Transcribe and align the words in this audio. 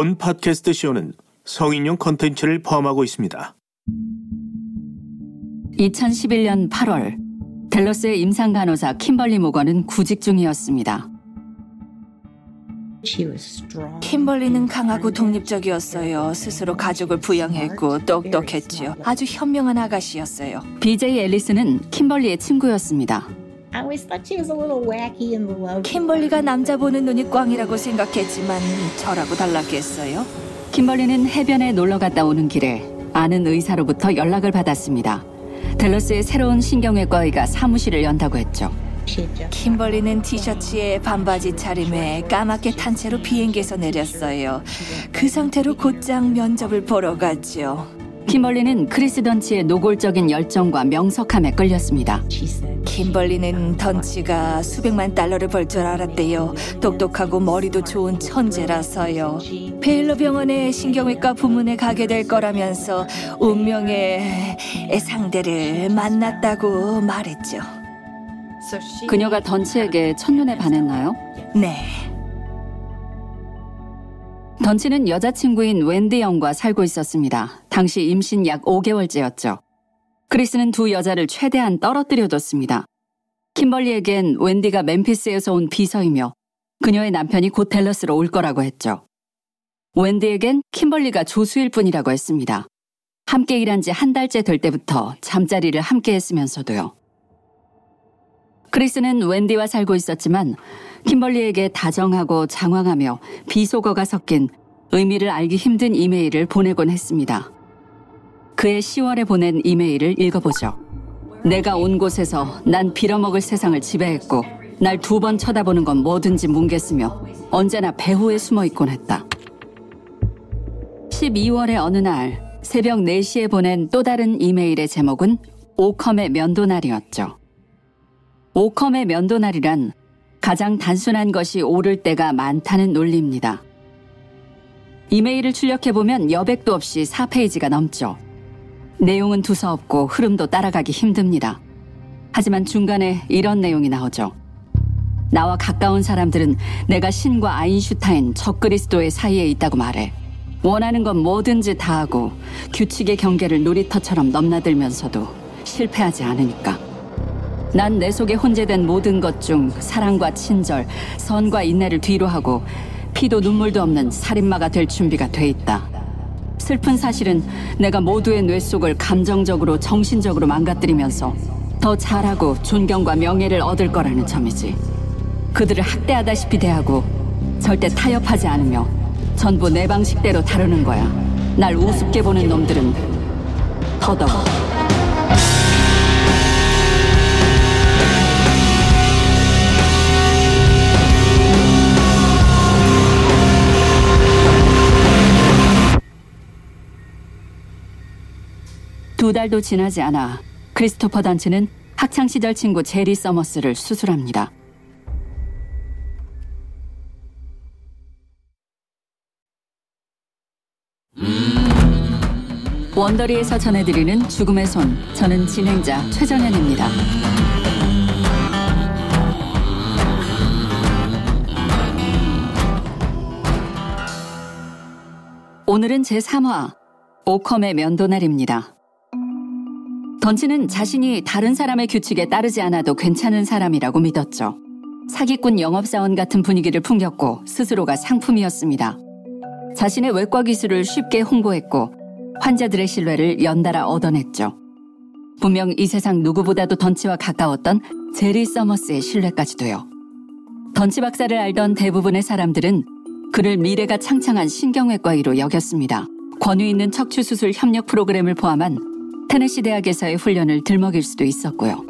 본 0.00 0.16
팟캐스트 0.16 0.72
쇼는 0.72 1.12
성인용 1.44 1.98
컨텐츠를 1.98 2.62
포함하고 2.62 3.04
있습니다. 3.04 3.54
2011년 5.78 6.70
8월 6.70 7.18
델러스의 7.70 8.18
임상 8.22 8.54
간호사 8.54 8.94
킴벌리 8.94 9.38
모건은 9.38 9.84
구직 9.84 10.22
중이었습니다. 10.22 11.06
킴벌리는 14.00 14.66
강하고 14.68 15.10
독립적이었어요. 15.10 16.32
스스로 16.32 16.78
가족을 16.78 17.18
부양했고 17.18 18.06
똑똑했지요. 18.06 18.94
아주 19.04 19.26
현명한 19.28 19.76
아가씨였어요. 19.76 20.62
BJ 20.80 21.18
앨리스는 21.18 21.90
킴벌리의 21.90 22.38
친구였습니다. 22.38 23.28
I 23.72 23.80
always 23.82 24.04
thought 24.04 24.26
she 24.26 24.36
was 24.36 24.50
a 24.50 24.54
little 24.54 24.84
wacky 24.84 25.34
and 25.36 25.50
low. 25.52 25.82
킴벌리가 25.82 26.40
남자 26.40 26.76
보는 26.76 27.04
눈이 27.04 27.30
꽝이라고 27.30 27.76
생각했지만 27.76 28.60
저라고 28.96 29.34
달랐겠어요? 29.36 30.24
킴벌리는 30.72 31.26
해변에 31.26 31.72
놀러 31.72 31.98
갔다 31.98 32.24
오는 32.24 32.48
길에 32.48 32.82
아는 33.12 33.46
의사로부터 33.46 34.16
연락을 34.16 34.50
받았습니다. 34.50 35.24
델러스의 35.78 36.22
새로운 36.24 36.60
신경외과 36.60 37.24
의가 37.24 37.46
사무실을 37.46 38.02
연다고 38.02 38.38
했죠. 38.38 38.72
She 39.06 39.24
had 39.26 39.36
just 39.36 39.62
킴벌리는 39.62 40.22
티셔츠에 40.22 41.00
반바지 41.00 41.56
차림에 41.56 42.22
까맣게 42.28 42.72
탄 42.72 42.94
채로 42.96 43.18
비행기에서 43.22 43.76
내렸어요. 43.76 44.62
그 45.12 45.28
상태로 45.28 45.76
곧장 45.76 46.32
면접을 46.32 46.84
보러 46.84 47.16
갔죠. 47.16 47.86
킴벌리는 48.30 48.86
크리스 48.88 49.24
던치의 49.24 49.64
노골적인 49.64 50.30
열정과 50.30 50.84
명석함에 50.84 51.50
끌렸습니다. 51.50 52.22
킴벌리는 52.84 53.76
던치가 53.76 54.62
수백만 54.62 55.16
달러를 55.16 55.48
벌 55.48 55.66
줄 55.66 55.80
알았대요. 55.80 56.54
똑똑하고 56.80 57.40
머리도 57.40 57.82
좋은 57.82 58.20
천재라서요. 58.20 59.40
베일러 59.80 60.14
병원의 60.14 60.72
신경외과 60.72 61.34
부문에 61.34 61.74
가게 61.74 62.06
될 62.06 62.28
거라면서 62.28 63.04
운명의 63.40 64.56
상대를 65.00 65.88
만났다고 65.90 67.00
말했죠. 67.00 67.58
그녀가 69.08 69.40
던치에게 69.40 70.14
첫눈에 70.14 70.56
반했나요? 70.56 71.16
네. 71.56 71.78
던치는 74.70 75.08
여자친구인 75.08 75.84
웬디 75.84 76.20
영과 76.20 76.52
살고 76.52 76.84
있었습니다. 76.84 77.64
당시 77.70 78.04
임신 78.04 78.46
약 78.46 78.62
5개월째였죠. 78.62 79.58
크리스는 80.28 80.70
두 80.70 80.92
여자를 80.92 81.26
최대한 81.26 81.80
떨어뜨려뒀습니다. 81.80 82.84
킴벌리에겐 83.54 84.36
웬디가 84.38 84.84
멤피스에서 84.84 85.54
온 85.54 85.68
비서이며 85.68 86.34
그녀의 86.84 87.10
남편이 87.10 87.48
곧 87.48 87.68
댈러스로 87.68 88.14
올 88.16 88.28
거라고 88.28 88.62
했죠. 88.62 89.08
웬디에겐 89.96 90.62
킴벌리가 90.70 91.24
조수일 91.24 91.70
뿐이라고 91.70 92.12
했습니다. 92.12 92.68
함께 93.26 93.58
일한 93.58 93.80
지 93.80 93.90
한 93.90 94.12
달째 94.12 94.42
될 94.42 94.58
때부터 94.58 95.16
잠자리를 95.20 95.80
함께 95.80 96.14
했으면서도요. 96.14 96.94
크리스는 98.70 99.26
웬디와 99.26 99.66
살고 99.66 99.96
있었지만 99.96 100.54
킴벌리에게 101.08 101.70
다정하고 101.70 102.46
장황하며 102.46 103.18
비속어가 103.48 104.04
섞인 104.04 104.48
의미를 104.92 105.30
알기 105.30 105.56
힘든 105.56 105.94
이메일을 105.94 106.46
보내곤 106.46 106.90
했습니다. 106.90 107.50
그의 108.56 108.82
10월에 108.82 109.26
보낸 109.26 109.60
이메일을 109.64 110.20
읽어보죠. 110.20 110.76
내가 111.44 111.76
온 111.76 111.96
곳에서 111.98 112.60
난 112.64 112.92
빌어먹을 112.92 113.40
세상을 113.40 113.80
지배했고 113.80 114.44
날 114.80 114.98
두 114.98 115.20
번 115.20 115.38
쳐다보는 115.38 115.84
건 115.84 115.98
뭐든지 115.98 116.48
뭉갰으며 116.48 117.50
언제나 117.50 117.92
배후에 117.92 118.38
숨어 118.38 118.64
있곤 118.66 118.88
했다. 118.88 119.24
12월의 121.10 121.76
어느 121.76 121.98
날 121.98 122.58
새벽 122.62 123.00
4시에 123.00 123.50
보낸 123.50 123.88
또 123.90 124.02
다른 124.02 124.40
이메일의 124.40 124.88
제목은 124.88 125.38
오컴의 125.76 126.30
면도날이었죠. 126.30 127.38
오컴의 128.54 129.06
면도날이란 129.06 129.92
가장 130.40 130.78
단순한 130.78 131.32
것이 131.32 131.62
옳을 131.62 132.02
때가 132.02 132.32
많다는 132.32 132.92
논리입니다. 132.92 133.62
이메일을 135.10 135.52
출력해보면 135.52 136.30
여백도 136.30 136.72
없이 136.72 137.02
4페이지가 137.02 137.68
넘죠. 137.68 138.16
내용은 138.98 139.42
두서없고 139.42 140.06
흐름도 140.06 140.46
따라가기 140.46 140.92
힘듭니다. 140.92 141.60
하지만 142.32 142.64
중간에 142.64 143.22
이런 143.28 143.60
내용이 143.60 143.88
나오죠. 143.88 144.32
나와 145.32 145.56
가까운 145.56 146.02
사람들은 146.02 146.56
내가 146.88 147.10
신과 147.10 147.58
아인슈타인, 147.58 148.34
적그리스도의 148.34 149.10
사이에 149.10 149.46
있다고 149.48 149.76
말해. 149.76 150.12
원하는 150.62 151.02
건 151.02 151.18
뭐든지 151.18 151.76
다 151.78 152.00
하고 152.00 152.32
규칙의 152.72 153.16
경계를 153.16 153.64
놀이터처럼 153.64 154.30
넘나들면서도 154.30 155.26
실패하지 155.64 156.22
않으니까. 156.24 156.78
난 157.72 157.98
내 157.98 158.10
속에 158.10 158.34
혼재된 158.34 158.84
모든 158.84 159.20
것 159.20 159.40
중 159.40 159.70
사랑과 159.70 160.32
친절, 160.34 160.86
선과 161.18 161.62
인내를 161.62 162.00
뒤로 162.00 162.26
하고 162.26 162.62
피도 163.14 163.40
눈물도 163.40 163.82
없는 163.82 164.10
살인마가 164.10 164.68
될 164.68 164.86
준비가 164.86 165.28
돼 165.28 165.48
있다. 165.48 165.82
슬픈 166.58 166.96
사실은 166.96 167.42
내가 167.78 168.00
모두의 168.00 168.42
뇌 168.42 168.60
속을 168.60 168.96
감정적으로 168.96 169.78
정신적으로 169.78 170.46
망가뜨리면서 170.46 171.34
더 171.80 171.96
잘하고 171.96 172.62
존경과 172.62 173.16
명예를 173.16 173.60
얻을 173.60 173.90
거라는 173.90 174.26
점이지. 174.26 174.76
그들을 175.52 175.82
학대하다시피 175.82 176.58
대하고 176.58 177.02
절대 177.60 177.88
타협하지 177.88 178.46
않으며 178.46 178.86
전부 179.36 179.68
내 179.68 179.86
방식대로 179.86 180.44
다루는 180.44 180.84
거야. 180.84 181.04
날 181.56 181.74
우습게 181.74 182.22
보는 182.22 182.48
놈들은 182.48 182.94
더더욱. 184.00 184.69
두 199.20 199.34
달도 199.34 199.60
지나지 199.60 200.00
않아 200.00 200.40
크리스토퍼 200.72 201.20
던치는 201.20 201.68
학창시절 201.94 202.54
친구 202.54 202.82
제리 202.82 203.14
서머스를 203.14 203.74
수술합니다. 203.74 204.50
원더리에서 212.96 213.58
전해드리는 213.58 214.26
죽음의 214.26 214.66
손. 214.66 214.96
저는 215.12 215.46
진행자 215.46 216.10
최정현입니다. 216.12 216.86
오늘은 225.66 226.00
제3화 226.00 226.74
오컴의 227.26 227.74
면도날입니다. 227.74 228.79
던치는 230.20 230.68
자신이 230.68 231.22
다른 231.24 231.54
사람의 231.54 231.86
규칙에 231.86 232.26
따르지 232.26 232.60
않아도 232.60 232.94
괜찮은 232.94 233.46
사람이라고 233.46 234.00
믿었죠. 234.00 234.58
사기꾼 235.08 235.58
영업사원 235.58 236.14
같은 236.14 236.42
분위기를 236.42 236.82
풍겼고 236.82 237.42
스스로가 237.46 237.96
상품이었습니다. 237.96 238.98
자신의 239.76 240.12
외과 240.12 240.42
기술을 240.42 240.84
쉽게 240.84 241.22
홍보했고 241.22 241.94
환자들의 242.40 242.86
신뢰를 242.86 243.42
연달아 243.42 243.86
얻어냈죠. 243.86 244.58
분명 245.40 245.72
이 245.78 245.86
세상 245.86 246.22
누구보다도 246.22 246.76
던치와 246.76 247.16
가까웠던 247.16 247.80
제리 248.14 248.44
서머스의 248.44 249.00
신뢰까지도요. 249.00 249.88
던치 250.74 251.00
박사를 251.00 251.36
알던 251.36 251.74
대부분의 251.74 252.22
사람들은 252.22 252.84
그를 253.32 253.56
미래가 253.56 253.96
창창한 253.96 254.48
신경외과의로 254.48 255.38
여겼습니다. 255.38 256.06
권위 256.40 256.68
있는 256.68 256.90
척추 256.90 257.22
수술 257.22 257.52
협력 257.54 257.86
프로그램을 257.86 258.34
포함한 258.34 258.89
테네시 259.30 259.62
대학에서의 259.62 260.16
훈련을 260.16 260.64
들먹일 260.64 261.04
수도 261.04 261.22
있었고요. 261.22 261.86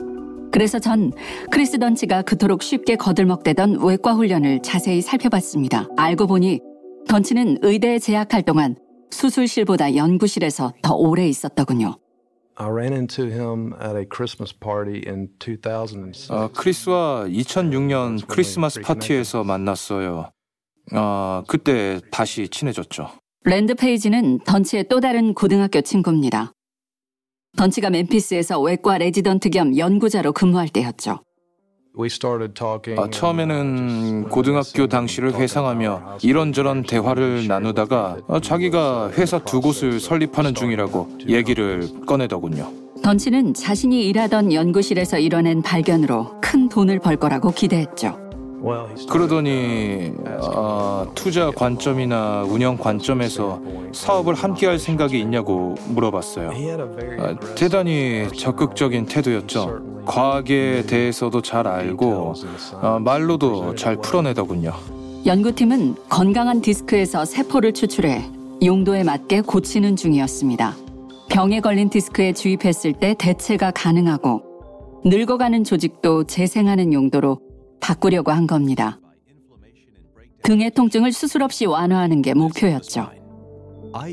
그래서 0.53 0.79
전 0.79 1.11
크리스 1.51 1.79
던치가 1.79 2.21
그토록 2.21 2.63
쉽게 2.63 2.97
거들먹대던 2.97 3.83
외과 3.83 4.13
훈련을 4.13 4.61
자세히 4.63 5.01
살펴봤습니다. 5.01 5.89
알고 5.97 6.27
보니 6.27 6.61
던치는 7.09 7.61
의대에 7.63 7.99
재학할 7.99 8.43
동안 8.43 8.77
수술실보다 9.11 9.97
연구실에서 9.97 10.75
더 10.83 10.95
오래 10.95 11.27
있었더군요. 11.27 11.97
I 12.57 12.69
ran 12.71 12.93
into 12.93 13.25
him 13.25 13.73
at 13.83 13.97
a 13.97 14.05
Christmas 14.05 14.55
party 14.55 15.01
in 15.11 15.29
2006. 15.41 16.31
아, 16.31 16.51
크리스와 16.55 17.25
2006년 17.27 18.27
크리스마스 18.29 18.83
파티에서 18.83 19.45
만났어요. 19.45 20.31
아, 20.93 21.43
그때 21.49 22.03
다시 22.11 22.49
친해졌죠. 22.49 23.09
랜드 23.45 23.75
페이지는 23.75 24.41
던치의 24.41 24.89
또 24.91 25.01
다른 25.01 25.33
고등학교 25.33 25.81
친구입니다. 25.81 26.53
던치가 27.57 27.91
멤피스에서 27.91 28.61
외과 28.61 28.99
레지던트 28.99 29.51
겸 29.51 29.77
연구자로 29.77 30.33
근무할 30.33 30.69
때였죠. 30.69 31.21
We 31.99 32.07
started 32.07 32.55
talking. 32.55 33.01
아, 33.01 33.11
처음에는 33.11 34.29
고등학교 34.29 34.87
당시를 34.87 35.35
회상하며 35.35 36.19
이런저런 36.23 36.85
대화를 36.85 37.49
나누다가 37.49 38.19
아, 38.29 38.41
자기가 38.41 39.11
회사 39.19 39.41
두 39.41 39.61
곳을 39.61 39.99
설립하는 39.99 40.55
중이라고 40.55 41.19
얘기를 41.29 41.89
꺼내더군요. 42.07 42.71
던치는 43.03 43.55
자신이 43.55 44.07
일하던 44.09 44.53
연구실에서 44.53 45.19
이뤄낸 45.19 45.63
발견으로 45.63 46.41
큰 46.41 46.69
돈을 46.69 47.01
벌 47.01 47.17
거라고 47.17 47.51
기대했죠. 47.51 48.30
그러더니 49.09 50.13
아, 50.43 51.07
투자 51.15 51.51
관점이나 51.51 52.45
운영 52.49 52.77
관점에서 52.77 53.61
사업을 53.93 54.35
함께 54.35 54.67
할 54.67 54.79
생각이 54.79 55.19
있냐고 55.19 55.75
물어봤어요. 55.89 56.53
He 56.53 56.65
had 56.65 56.83
a 56.83 56.89
very 56.89 57.21
아, 57.21 57.55
대단히 57.55 58.29
적극적인 58.37 59.07
태도였죠. 59.07 60.05
과학에 60.07 60.85
대해서도 60.87 61.41
잘 61.43 61.67
알고 61.67 62.35
아, 62.81 62.99
말로도 62.99 63.75
잘 63.75 63.97
풀어내더군요. 63.97 64.73
연구팀은 65.27 65.97
건강한 66.09 66.61
디스크에서 66.61 67.25
세포를 67.25 67.73
추출해 67.73 68.25
용도에 68.63 69.05
맞게 69.05 69.43
고치는 69.43 69.97
중이었습니다. 69.97 70.75
병에 71.29 71.61
걸린 71.61 71.89
디스크에 71.91 72.33
주입했을 72.33 72.93
때 72.95 73.15
대체가 73.19 73.71
가능하고 73.71 74.43
늙어가는 75.05 75.65
조직도 75.65 76.25
재생하는 76.25 76.93
용도로 76.93 77.39
바꾸려고 77.81 78.31
한 78.31 78.47
겁니다. 78.47 78.99
등의 80.43 80.71
통증을 80.71 81.13
수술 81.13 81.43
없이 81.43 81.67
완화하는 81.67 82.23
게 82.23 82.35
목표였죠. 82.35 83.11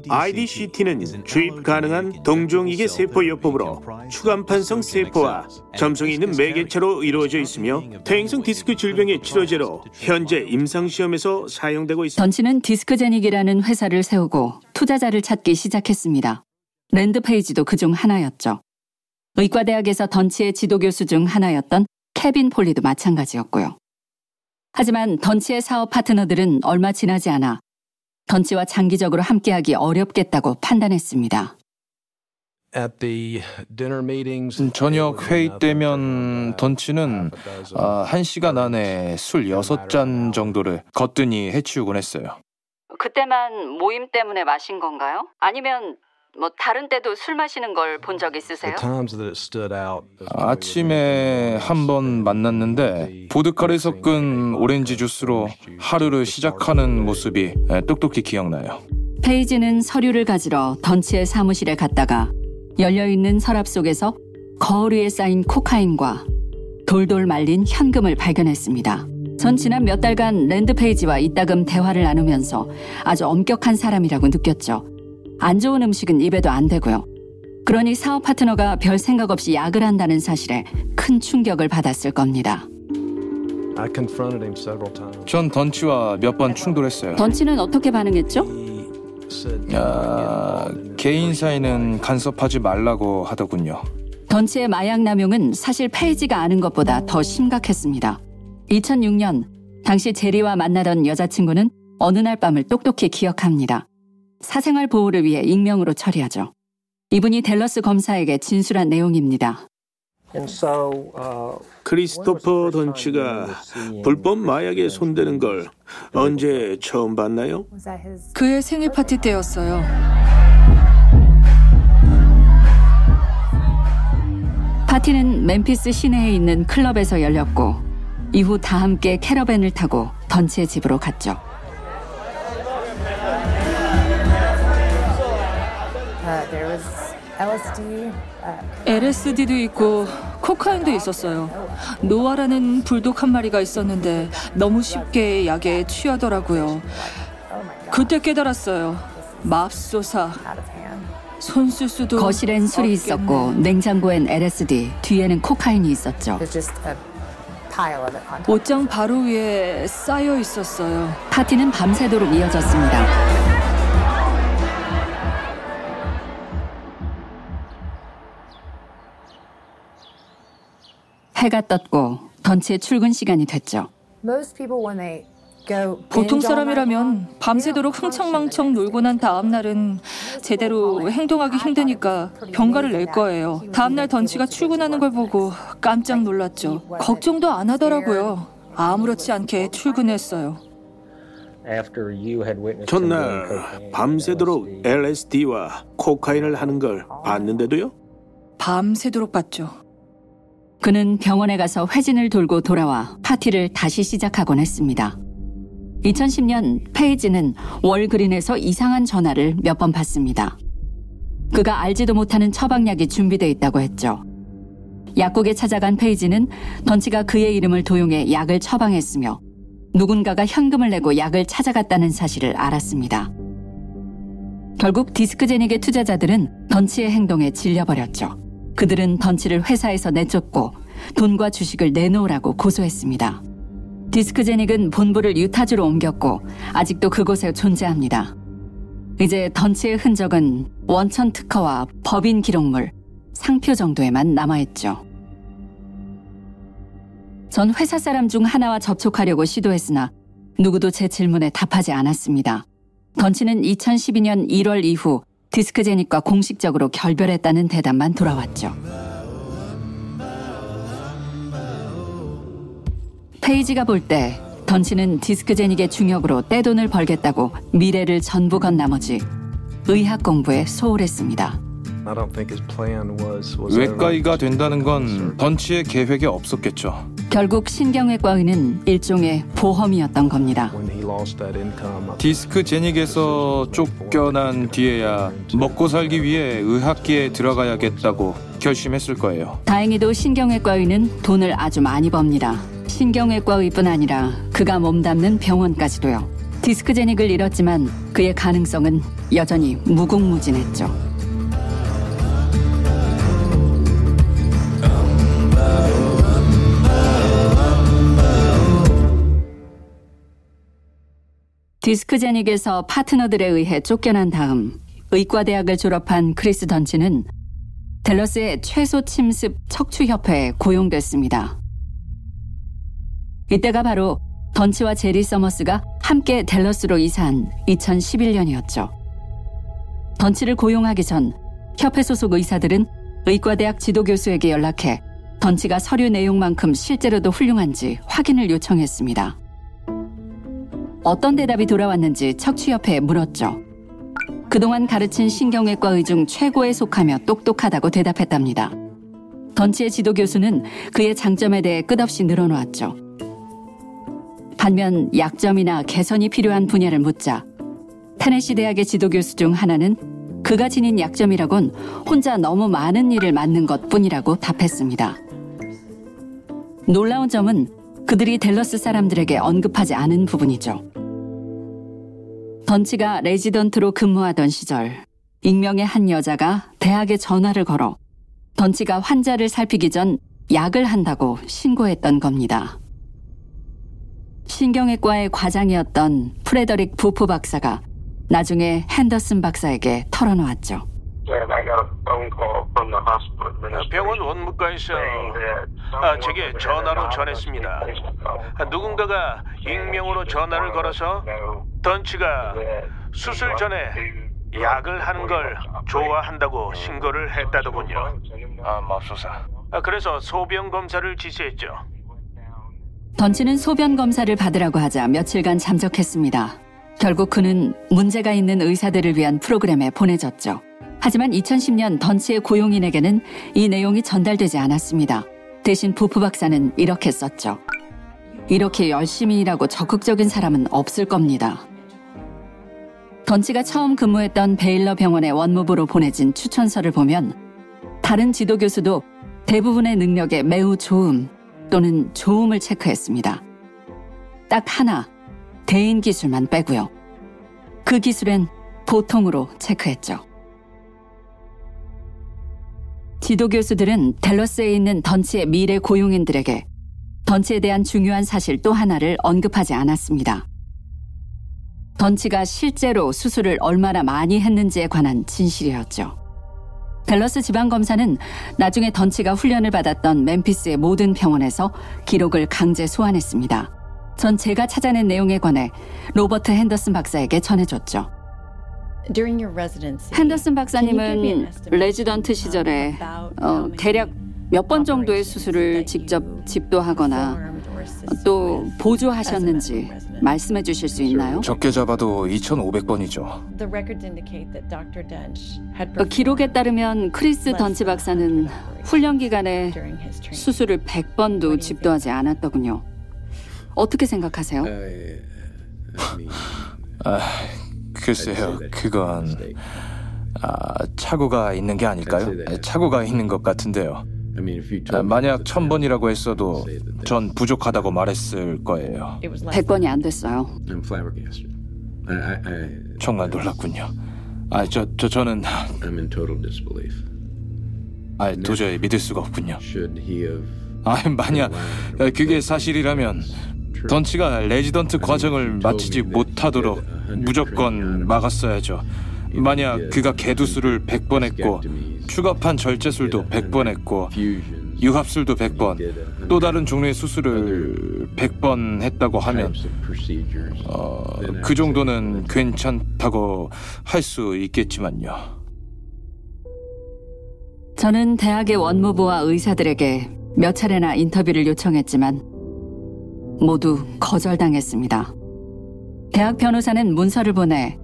IDCT는 0.09 1.23
주입 1.23 1.63
가능한 1.63 2.23
동종이계 2.23 2.87
세포 2.87 3.25
요법으로 3.27 3.83
추간판성 4.09 4.81
세포와 4.81 5.47
점성이 5.77 6.15
있는 6.15 6.35
매개체로 6.35 7.03
이루어져 7.03 7.39
있으며 7.39 7.83
퇴행성 8.03 8.41
디스크 8.41 8.75
질병의 8.75 9.21
치료제로 9.21 9.83
현재 9.93 10.39
임상시험에서 10.49 11.47
사용되고 11.47 12.05
있습니다. 12.05 12.23
던치는 12.23 12.61
디스크제닉이라는 12.61 13.63
회사를 13.63 14.01
세우고 14.01 14.61
투자자를 14.73 15.21
찾기 15.21 15.53
시작했습니다. 15.53 16.43
랜드 16.91 17.21
페이지도 17.21 17.63
그중 17.63 17.91
하나였죠. 17.91 18.61
의과대학에서 19.35 20.07
던치의 20.07 20.53
지도교수 20.53 21.05
중 21.05 21.25
하나였던 21.25 21.85
케빈 22.17 22.49
폴리도 22.49 22.81
마찬가지였고요. 22.81 23.77
하지만 24.73 25.19
던치의 25.19 25.61
사업 25.61 25.91
파트너들은 25.91 26.61
얼마 26.63 26.91
지나지 26.91 27.29
않아 27.29 27.59
던치와 28.27 28.65
장기적으로 28.65 29.21
함께하기 29.21 29.75
어렵겠다고 29.75 30.55
판단했습니다. 30.55 31.55
at 32.75 32.97
the 32.99 33.41
dinner 33.75 34.03
meetings. 34.03 34.61
음, 34.61 34.71
저녁 34.71 35.29
회의 35.31 35.51
때면 35.59 36.57
던치는 36.57 37.31
아, 37.75 38.03
한 38.07 38.23
시간 38.23 38.57
안에 38.57 39.15
술 39.17 39.49
여섯 39.51 39.87
잔 39.87 40.31
정도를 40.31 40.83
거뜬히 40.95 41.51
해치우곤 41.51 41.97
했어요. 41.97 42.41
그때만 42.97 43.77
모임 43.77 44.09
때문에 44.11 44.43
마신 44.43 44.79
건가요? 44.79 45.27
아니면 45.39 45.97
뭐 46.39 46.51
다른 46.60 46.88
때도 46.88 47.16
술 47.16 47.36
마시는 47.36 47.74
걸 47.74 47.98
본 48.00 48.18
적 48.19 48.36
있으세요? 48.36 48.74
아침에 50.36 51.57
한 51.60 51.88
번 51.88 52.24
만났는데 52.24 53.28
보드카를 53.30 53.80
섞은 53.80 54.56
오렌지 54.56 54.98
주스로 54.98 55.48
하루를 55.80 56.25
시작하는 56.25 57.04
모습이 57.06 57.54
에, 57.69 57.81
똑똑히 57.81 58.22
기억나요. 58.22 58.80
페이지는 59.24 59.81
서류를 59.81 60.25
가지러 60.25 60.78
던치의 60.84 61.25
사무실에 61.25 61.75
갔다가 61.75 62.31
열려있는 62.78 63.39
서랍 63.39 63.68
속에서 63.68 64.16
거울 64.60 64.94
위에 64.94 65.10
쌓인 65.10 65.44
코카인과 65.44 66.25
돌돌 66.88 67.25
말린 67.25 67.63
현금을 67.68 68.16
발견했습니다. 68.16 69.07
전 69.39 69.56
지난 69.56 69.84
몇 69.86 70.01
달간 70.01 70.48
랜드 70.48 70.74
페이지와 70.74 71.19
이따금 71.19 71.66
대화를 71.66 72.04
나누면서 72.04 72.68
아주 73.04 73.25
엄격한 73.28 73.75
사람이라고 73.75 74.28
느꼈죠. 74.28 74.96
안 75.39 75.60
좋은 75.60 75.81
음식은 75.84 76.22
입에도 76.22 76.50
안 76.50 76.68
대고요. 76.68 77.06
그러니 77.66 77.95
사업 77.95 78.24
파트너가 78.24 78.78
별 78.78 78.98
생각 78.98 79.30
없이 79.31 79.54
약을 79.54 79.84
한다는 79.84 80.19
사실에 80.19 80.63
큰 80.95 81.19
충격을 81.19 81.68
받았을 81.68 82.12
겁니다. 82.12 82.66
I 83.78 83.88
confronted 83.94 84.44
him 84.44 84.54
several 84.57 84.92
times. 84.94 85.19
전 85.25 85.50
던치와 85.51 86.18
몇 86.19 86.38
번 86.38 86.56
충돌했어요. 86.56 87.16
던치는 87.18 87.60
어떻게 87.60 87.92
반응했죠? 87.92 88.44
He 88.45 88.88
said, 89.30 89.75
아, 89.75 90.69
개인사에는 90.95 92.00
간섭하지 92.00 92.60
말라고 92.60 93.24
하더군요. 93.25 93.81
던치의 94.30 94.68
마약 94.69 95.01
남용은 95.01 95.54
사실 95.54 95.88
페이지가 95.89 96.38
아는 96.42 96.60
것보다 96.60 97.06
더 97.06 97.22
심각했습니다. 97.22 98.19
2006년 98.72 99.44
당시 99.86 100.12
제리와 100.12 100.56
만나던 100.56 101.06
여자친구는 101.06 101.69
어느 102.00 102.19
날 102.19 102.36
밤을 102.38 102.63
똑똑히 102.63 103.10
기억합니다. 103.10 103.87
사생활 104.42 104.88
보호를 104.88 105.24
위해 105.24 105.42
익명으로 105.42 105.94
처리하죠. 105.94 106.54
이분이 107.12 107.42
델러스 107.42 107.81
검사에게 107.81 108.38
진술한 108.38 108.89
내용입니다. 108.89 109.68
크리스토퍼 111.84 112.69
던치가 112.72 113.48
불법 114.04 114.38
마약에 114.39 114.89
손대는 114.89 115.39
걸 115.39 115.68
언제 116.13 116.78
처음 116.81 117.16
봤나요? 117.16 117.66
그의 118.34 118.62
생일 118.62 118.92
파티 118.92 119.18
때였어요. 119.18 119.81
파티는 124.88 125.45
멤피스 125.45 125.92
시내에 125.92 126.34
있는 126.34 126.66
클럽에서 126.66 127.22
열렸고 127.22 127.75
이후 128.34 128.60
다 128.60 128.78
함께 128.81 129.18
캐러밴을 129.18 129.72
타고 129.72 130.10
던치의 130.30 130.68
집으로 130.68 130.98
갔죠. 130.98 131.39
LSD. 137.39 137.81
Uh, 137.84 138.12
LSD도 138.86 139.54
있고 139.54 140.07
코카인도 140.42 140.92
있었어요. 140.92 141.50
노아라는 142.01 142.84
불독 142.84 143.22
한 143.22 143.31
마리가 143.31 143.62
있었는데 143.62 144.30
너무 144.54 144.81
쉽게 144.81 145.45
약에 145.45 145.86
취하더라고요. 145.86 146.81
그때 147.92 148.19
깨달았어요. 148.19 148.98
맙소사. 149.44 150.24
out 150.25 150.60
of 150.60 150.72
hand. 150.72 151.06
손쓸 151.39 151.88
수도 151.88 152.18
거실엔 152.18 152.66
술이 152.68 152.94
있었고. 152.94 153.54
냉장고엔 153.57 154.28
LSD, 154.28 154.92
뒤에는 155.04 155.42
코카인이 155.42 155.89
있었죠. 155.92 156.39
옷장 158.48 158.88
바로 158.88 159.19
위에 159.19 159.86
쌓여 159.88 160.39
있었어요. 160.39 161.13
파티는 161.29 161.70
밤새도록 161.70 162.34
이어졌습니다. 162.34 163.47
해가 171.38 171.62
떴고 171.62 172.20
던치의 172.44 172.79
출근 172.79 173.12
시간이 173.12 173.46
됐죠. 173.46 173.89
보통 176.10 176.39
사람이라면 176.39 177.36
밤새도록 177.39 178.01
흥청망청 178.01 178.74
놀고 178.74 179.01
난 179.01 179.17
다음 179.17 179.50
날은 179.50 180.00
제대로 180.41 181.10
행동하기 181.12 181.58
힘드니까 181.58 182.32
병가를 182.53 182.91
낼 182.91 183.06
거예요. 183.08 183.62
다음 183.74 183.96
날 183.96 184.08
던치가 184.08 184.46
출근하는 184.46 185.00
걸 185.00 185.12
보고 185.12 185.51
깜짝 185.82 186.24
놀랐죠. 186.24 186.82
걱정도 187.00 187.51
안 187.51 187.70
하더라고요. 187.70 188.48
아무렇지 188.75 189.32
않게 189.32 189.70
출근했어요. 189.72 190.58
전날 192.88 193.91
밤새도록 193.91 194.86
LSD와 194.86 195.86
코카인을 195.98 196.56
하는 196.56 196.79
걸 196.79 197.06
봤는데도요? 197.25 197.91
밤새도록 198.58 199.34
봤죠. 199.34 199.87
그는 200.81 201.17
병원에 201.17 201.57
가서 201.57 201.88
회진을 201.93 202.29
돌고 202.29 202.62
돌아와 202.62 203.17
파티를 203.24 203.69
다시 203.69 204.03
시작하곤 204.03 204.60
했습니다. 204.60 205.17
2010년 206.03 206.93
페이지는 206.93 207.53
월그린에서 207.84 208.57
이상한 208.57 209.05
전화를 209.05 209.55
몇 209.63 209.77
번 209.77 209.91
받습니다. 209.91 210.57
그가 211.53 211.81
알지도 211.81 212.13
못하는 212.13 212.51
처방약이 212.51 213.07
준비돼 213.07 213.50
있다고 213.51 213.79
했죠. 213.81 214.24
약국에 215.17 215.53
찾아간 215.53 215.96
페이지는 215.96 216.48
던치가 216.86 217.24
그의 217.24 217.55
이름을 217.55 217.84
도용해 217.84 218.31
약을 218.31 218.60
처방했으며 218.60 219.39
누군가가 219.96 220.46
현금을 220.46 220.89
내고 220.89 221.17
약을 221.17 221.46
찾아갔다는 221.46 222.12
사실을 222.12 222.55
알았습니다. 222.55 223.31
결국 224.79 225.13
디스크제닉의 225.13 225.79
투자자들은 225.79 226.67
던치의 226.69 227.10
행동에 227.10 227.50
질려버렸죠. 227.50 228.47
그들은 228.77 229.17
던치를 229.17 229.67
회사에서 229.67 230.12
내쫓고 230.12 230.72
돈과 231.15 231.50
주식을 231.50 231.93
내놓으라고 231.93 232.55
고소했습니다. 232.55 233.41
디스크제닉은 234.12 234.91
본부를 234.91 235.36
유타주로 235.36 235.84
옮겼고 235.84 236.41
아직도 236.74 237.10
그곳에 237.10 237.51
존재합니다. 237.51 238.36
이제 239.19 239.50
던치의 239.55 239.98
흔적은 239.98 240.67
원천 240.86 241.31
특허와 241.31 241.88
법인 242.03 242.41
기록물, 242.41 242.91
상표 243.34 243.74
정도에만 243.74 244.36
남아있죠. 244.36 245.03
전 247.50 247.74
회사 247.74 247.98
사람 247.98 248.27
중 248.27 248.43
하나와 248.43 248.77
접촉하려고 248.77 249.43
시도했으나 249.43 250.12
누구도 250.60 250.91
제 250.91 251.07
질문에 251.07 251.50
답하지 251.50 251.91
않았습니다. 251.91 252.67
던치는 253.17 253.63
2012년 253.63 254.51
1월 254.51 254.86
이후 254.86 255.24
디스크 255.57 255.83
제닉과 255.83 256.19
공식적으로 256.19 256.87
결별했다는 256.89 257.67
대답만 257.67 258.13
돌아왔죠. 258.13 258.75
페이지가 263.41 263.83
볼 263.85 264.07
때 264.07 264.39
던치는 264.67 265.19
디스크 265.19 265.55
제닉의 265.55 265.89
중역으로 265.89 266.43
떼돈을 266.43 266.89
벌겠다고 266.89 267.53
미래를 267.73 268.21
전부 268.21 268.59
건 268.59 268.77
나머지 268.77 269.17
의학 269.87 270.21
공부에 270.21 270.67
소홀했습니다. 270.67 271.66
I 272.07 272.13
don't 272.13 272.31
think 272.33 272.49
his 272.51 272.61
plan 272.73 273.17
was 273.19 273.57
was 273.59 273.77
ever- 273.77 273.91
외과의가 273.91 274.37
된다는 274.37 274.83
건 274.83 275.35
던치의 275.37 275.83
계획에 275.83 276.25
없었겠죠. 276.25 277.05
결국 277.29 277.67
신경외과 277.67 278.37
의는 278.37 278.79
일종의 278.85 279.43
보험이었던 279.55 280.29
겁니다. 280.29 280.71
when 280.73 280.89
he 280.89 281.01
lost 281.03 281.37
that 281.37 281.57
income. 281.59 282.11
디스크 282.17 282.63
제닉에서 282.63 283.67
쫓겨난 283.71 284.69
뒤에야 284.71 285.31
먹고 285.53 285.87
살기 285.89 286.23
위해 286.23 286.59
의학계에 286.59 287.33
들어가야겠다고 287.33 288.35
결심했을 288.59 289.15
거예요. 289.15 289.59
다행히도 289.65 290.13
신경외과 290.13 290.75
의는 290.75 291.09
돈을 291.21 291.53
아주 291.59 291.81
많이 291.81 292.09
법니다. 292.09 292.59
신경외과 292.87 293.55
의뿐 293.55 293.85
아니라 293.87 294.31
그가 294.53 294.79
몸담는 294.79 295.39
병원까지도요. 295.39 296.27
디스크 296.61 296.93
제닉을 296.93 297.29
잃었지만 297.29 297.89
그의 298.13 298.33
가능성은 298.33 299.01
여전히 299.35 299.75
무궁무진했죠. 299.85 300.89
디스크제닉에서 311.88 312.82
파트너들에 312.82 313.48
의해 313.48 313.79
쫓겨난 313.79 314.29
다음 314.29 314.77
의과대학을 315.12 315.77
졸업한 315.77 316.34
크리스 316.34 316.67
던치는 316.67 317.24
델러스의 318.03 318.62
최소 318.62 319.01
침습 319.06 319.56
척추협회에 319.70 320.51
고용됐습니다. 320.58 321.62
이때가 323.50 323.84
바로 323.84 324.20
던치와 324.53 324.96
제리 324.96 325.24
서머스가 325.24 325.82
함께 326.01 326.44
델러스로 326.44 326.98
이사한 326.98 327.51
2011년이었죠. 327.70 328.91
던치를 330.20 330.56
고용하기 330.56 331.06
전 331.06 331.32
협회 331.79 332.03
소속 332.03 332.34
의사들은 332.34 332.86
의과대학 333.27 333.79
지도교수에게 333.79 334.51
연락해 334.51 335.00
던치가 335.39 335.79
서류 335.79 336.10
내용만큼 336.10 336.74
실제로도 336.74 337.29
훌륭한지 337.29 337.98
확인을 338.08 338.50
요청했습니다. 338.50 339.47
어떤 341.04 341.36
대답이 341.36 341.66
돌아왔는지 341.66 342.36
척추협회에 342.36 343.00
물었죠. 343.00 343.62
그동안 344.50 344.88
가르친 344.88 345.30
신경외과 345.30 345.92
의 345.92 346.04
중 346.04 346.25
최고에 346.25 346.74
속하며 346.74 347.20
똑똑하다고 347.25 347.89
대답했답니다. 347.89 348.72
던치의 349.56 349.92
지도 349.92 350.13
교수는 350.13 350.63
그의 350.94 351.16
장점에 351.16 351.62
대해 351.62 351.82
끝없이 351.82 352.24
늘어놓았죠. 352.24 352.96
반면 354.58 355.10
약점이나 355.16 355.84
개선이 355.84 356.30
필요한 356.30 356.68
분야를 356.68 357.00
묻자 357.00 357.46
테네시 358.20 358.56
대학의 358.56 358.86
지도 358.86 359.10
교수 359.10 359.36
중 359.36 359.54
하나는 359.54 359.96
그가 360.44 360.70
지닌 360.70 361.00
약점이라곤 361.00 361.72
혼자 362.10 362.38
너무 362.38 362.68
많은 362.70 363.12
일을 363.12 363.32
맡는 363.34 363.66
것 363.66 363.89
뿐이라고 363.89 364.36
답했습니다. 364.38 365.18
놀라운 366.88 367.27
점은 367.27 367.68
그들이 368.07 368.37
델러스 368.37 368.77
사람들에게 368.77 369.37
언급하지 369.37 369.93
않은 369.93 370.25
부분이죠. 370.25 370.81
던치가 372.65 373.19
레지던트로 373.19 373.91
근무하던 373.91 374.49
시절 374.49 375.03
익명의 375.41 375.85
한 375.85 376.09
여자가 376.09 376.71
대학에 376.79 377.17
전화를 377.17 377.65
걸어 377.65 377.97
던치가 378.55 378.99
환자를 378.99 379.49
살피기 379.49 379.89
전 379.89 380.17
약을 380.53 380.85
한다고 380.85 381.37
신고했던 381.47 382.21
겁니다. 382.21 382.79
신경외과의 384.45 385.29
과장이었던 385.31 386.35
프레더릭 386.45 386.95
부프 386.95 387.25
박사가 387.25 387.81
나중에 388.29 388.85
핸더슨 388.89 389.41
박사에게 389.41 390.05
털어놓았죠. 390.11 390.97
병원 393.89 394.19
원무과에서 394.19 394.93
아, 395.93 396.17
제게 396.19 396.53
전화로 396.60 397.10
전했습니다. 397.10 397.81
아, 398.55 398.63
누군가가 398.65 399.43
익명으로 399.60 400.25
전화를 400.25 400.72
걸어서 400.72 401.24
던치가 401.81 402.53
수술 403.13 403.55
전에 403.57 403.91
약을 404.60 405.00
하는 405.01 405.27
걸 405.27 405.57
좋아한다고 405.88 406.74
신고를 406.74 407.36
했다더군요. 407.36 408.19
아, 408.63 408.81
맙소사. 408.81 409.29
아, 409.72 409.81
그래서 409.81 410.19
소변 410.19 410.72
검사를 410.72 411.15
지시했죠. 411.15 411.67
던치는 413.17 413.57
소변 413.57 413.96
검사를 413.96 414.34
받으라고 414.36 414.79
하자 414.79 415.07
며칠간 415.07 415.57
잠적했습니다. 415.57 416.60
결국 417.00 417.29
그는 417.29 417.74
문제가 417.91 418.31
있는 418.31 418.62
의사들을 418.62 419.17
위한 419.17 419.39
프로그램에 419.39 419.89
보내졌죠. 419.89 420.62
하지만 421.00 421.32
2010년 421.32 422.00
던치의 422.00 422.42
고용인에게는 422.42 423.22
이 423.54 423.70
내용이 423.70 424.01
전달되지 424.01 424.58
않았습니다. 424.58 425.24
대신 425.63 425.94
부프 425.94 426.20
박사는 426.20 426.72
이렇게 426.77 427.12
썼죠. 427.12 427.60
이렇게 428.50 428.89
열심히 428.89 429.39
일하고 429.39 429.68
적극적인 429.68 430.30
사람은 430.30 430.68
없을 430.72 431.06
겁니다. 431.06 431.68
던치가 433.25 433.62
처음 433.62 433.98
근무했던 433.98 434.56
베일러 434.56 434.96
병원의 434.96 435.32
원무부로 435.34 435.86
보내진 435.86 436.34
추천서를 436.34 436.92
보면 436.92 437.34
다른 438.01 438.32
지도 438.32 438.58
교수도 438.58 439.04
대부분의 439.46 439.98
능력에 439.98 440.44
매우 440.44 440.77
좋음 440.77 441.27
또는 441.70 442.13
좋음을 442.13 442.62
체크했습니다. 442.62 443.44
딱 444.48 444.63
하나, 444.66 445.10
대인 445.66 446.00
기술만 446.00 446.48
빼고요. 446.48 446.89
그 447.84 448.00
기술엔 448.00 448.48
보통으로 448.86 449.50
체크했죠. 449.60 450.26
지도 453.19 453.50
교수들은 453.50 454.15
델러스에 454.21 454.74
있는 454.74 455.01
던치의 455.01 455.47
미래 455.47 455.79
고용인들에게 455.79 456.65
던치에 457.25 457.59
대한 457.59 457.83
중요한 457.83 458.24
사실 458.24 458.62
또 458.62 458.71
하나를 458.71 459.17
언급하지 459.21 459.74
않았습니다. 459.74 460.47
던치가 461.97 462.45
실제로 462.45 463.12
수술을 463.12 463.57
얼마나 463.59 464.03
많이 464.03 464.39
했는지에 464.39 464.88
관한 464.88 465.25
진실이었죠. 465.25 466.15
델러스 467.05 467.41
지방검사는 467.41 468.17
나중에 468.57 468.91
던치가 468.91 469.33
훈련을 469.33 469.71
받았던 469.71 470.24
멤피스의 470.24 470.77
모든 470.77 471.13
병원에서 471.13 471.74
기록을 472.05 472.45
강제 472.47 472.86
소환했습니다. 472.86 473.71
전 474.17 474.38
제가 474.38 474.67
찾아낸 474.67 475.07
내용에 475.07 475.38
관해 475.38 475.69
로버트 476.13 476.51
핸더슨 476.51 476.93
박사에게 476.93 477.39
전해줬죠. 477.39 478.16
핸더슨 480.15 480.55
박사님은 480.55 481.47
레지던트 481.71 482.33
시절에 482.33 482.95
어, 483.41 483.69
대략 483.77 484.09
몇 484.49 484.67
번 484.67 484.85
정도의 484.85 485.23
수술을 485.25 485.85
직접 485.85 486.23
집도하거나 486.45 487.53
또 488.23 488.65
보조하셨는지 488.79 489.89
말씀해 490.21 490.63
주실 490.63 490.87
수 490.89 491.03
있나요? 491.03 491.41
적게 491.41 491.69
잡아도 491.71 492.25
2,500번이죠. 492.27 493.57
어, 496.01 496.03
기록에 496.05 496.47
따르면 496.53 497.11
크리스 497.11 497.51
던치 497.57 497.83
박사는 497.83 498.47
훈련 498.83 499.17
기간에 499.17 499.71
수술을 500.33 500.79
100번도 500.79 501.59
집도하지 501.59 502.09
않았더군요. 502.09 502.83
어떻게 503.75 504.05
생각하세요? 504.05 504.63
아, 507.05 507.19
글쎄요, 508.01 508.60
그건 508.72 509.36
아, 510.42 510.86
착오가 510.96 511.54
있는 511.54 511.77
게 511.77 511.86
아닐까요? 511.86 512.32
착오가 512.62 513.04
있는 513.04 513.27
것 513.27 513.42
같은데요. 513.44 514.06
아, 514.94 515.01
만약 515.01 515.44
천 515.46 515.68
번이라고 515.68 516.10
했어도 516.12 516.66
전 517.06 517.34
부족하다고 517.34 517.92
말했을 517.92 518.63
거예요. 518.63 519.20
100번이 519.22 519.88
안 519.88 520.00
됐어요. 520.01 520.48
I'm 520.68 520.86
flabbergasted. 520.86 521.51
I, 522.08 522.16
I, 522.16 522.34
I, 522.46 522.70
정말 523.00 523.30
놀랐군요. 523.30 523.89
아, 524.51 524.66
저, 524.66 524.86
저 524.98 525.10
저는 525.10 525.42
I'm 525.42 525.98
in 525.98 526.10
total 526.10 526.39
disbelief. 526.42 527.04
아, 528.20 528.34
도저히 528.36 528.77
믿을 528.77 529.00
수가 529.00 529.22
없군요. 529.22 529.58
Should 529.62 530.00
he 530.00 530.20
have? 530.22 530.44
아, 530.84 531.01
만약 531.10 531.51
그게 531.98 532.39
사실이라면 532.39 533.24
던치가 533.89 534.39
레지던트 534.42 535.00
과정을 535.00 535.60
마치지 535.63 536.04
못하도록 536.04 536.82
무조건 537.15 538.05
막았어야죠. 538.07 538.81
만약 539.33 539.89
그가 539.91 540.13
개두술을 540.13 540.86
100번 540.85 541.23
했고 541.23 541.61
추간판 542.07 542.57
절제술도 542.57 543.25
100번 543.25 543.67
했고 543.67 544.09
유합술도 544.79 545.35
100번, 545.35 546.27
또 546.29 546.39
다른 546.39 546.65
종류의 546.65 546.93
수술을 546.93 548.09
100번 548.15 548.81
했다고 548.83 549.19
하면 549.19 549.51
어, 550.65 551.03
그 551.43 551.55
정도는 551.55 552.25
괜찮다고 552.25 553.49
할 553.83 554.01
수 554.03 554.35
있겠지만요. 554.37 555.15
저는 557.75 558.17
대학의 558.17 558.55
원무부와 558.55 559.19
의사들에게 559.21 560.09
몇 560.37 560.53
차례나 560.55 560.95
인터뷰를 560.95 561.45
요청했지만 561.47 562.21
모두 563.39 563.85
거절당했습니다. 563.99 565.13
대학 566.13 566.37
변호사는 566.37 566.93
문서를 566.93 567.33
보내 567.33 567.77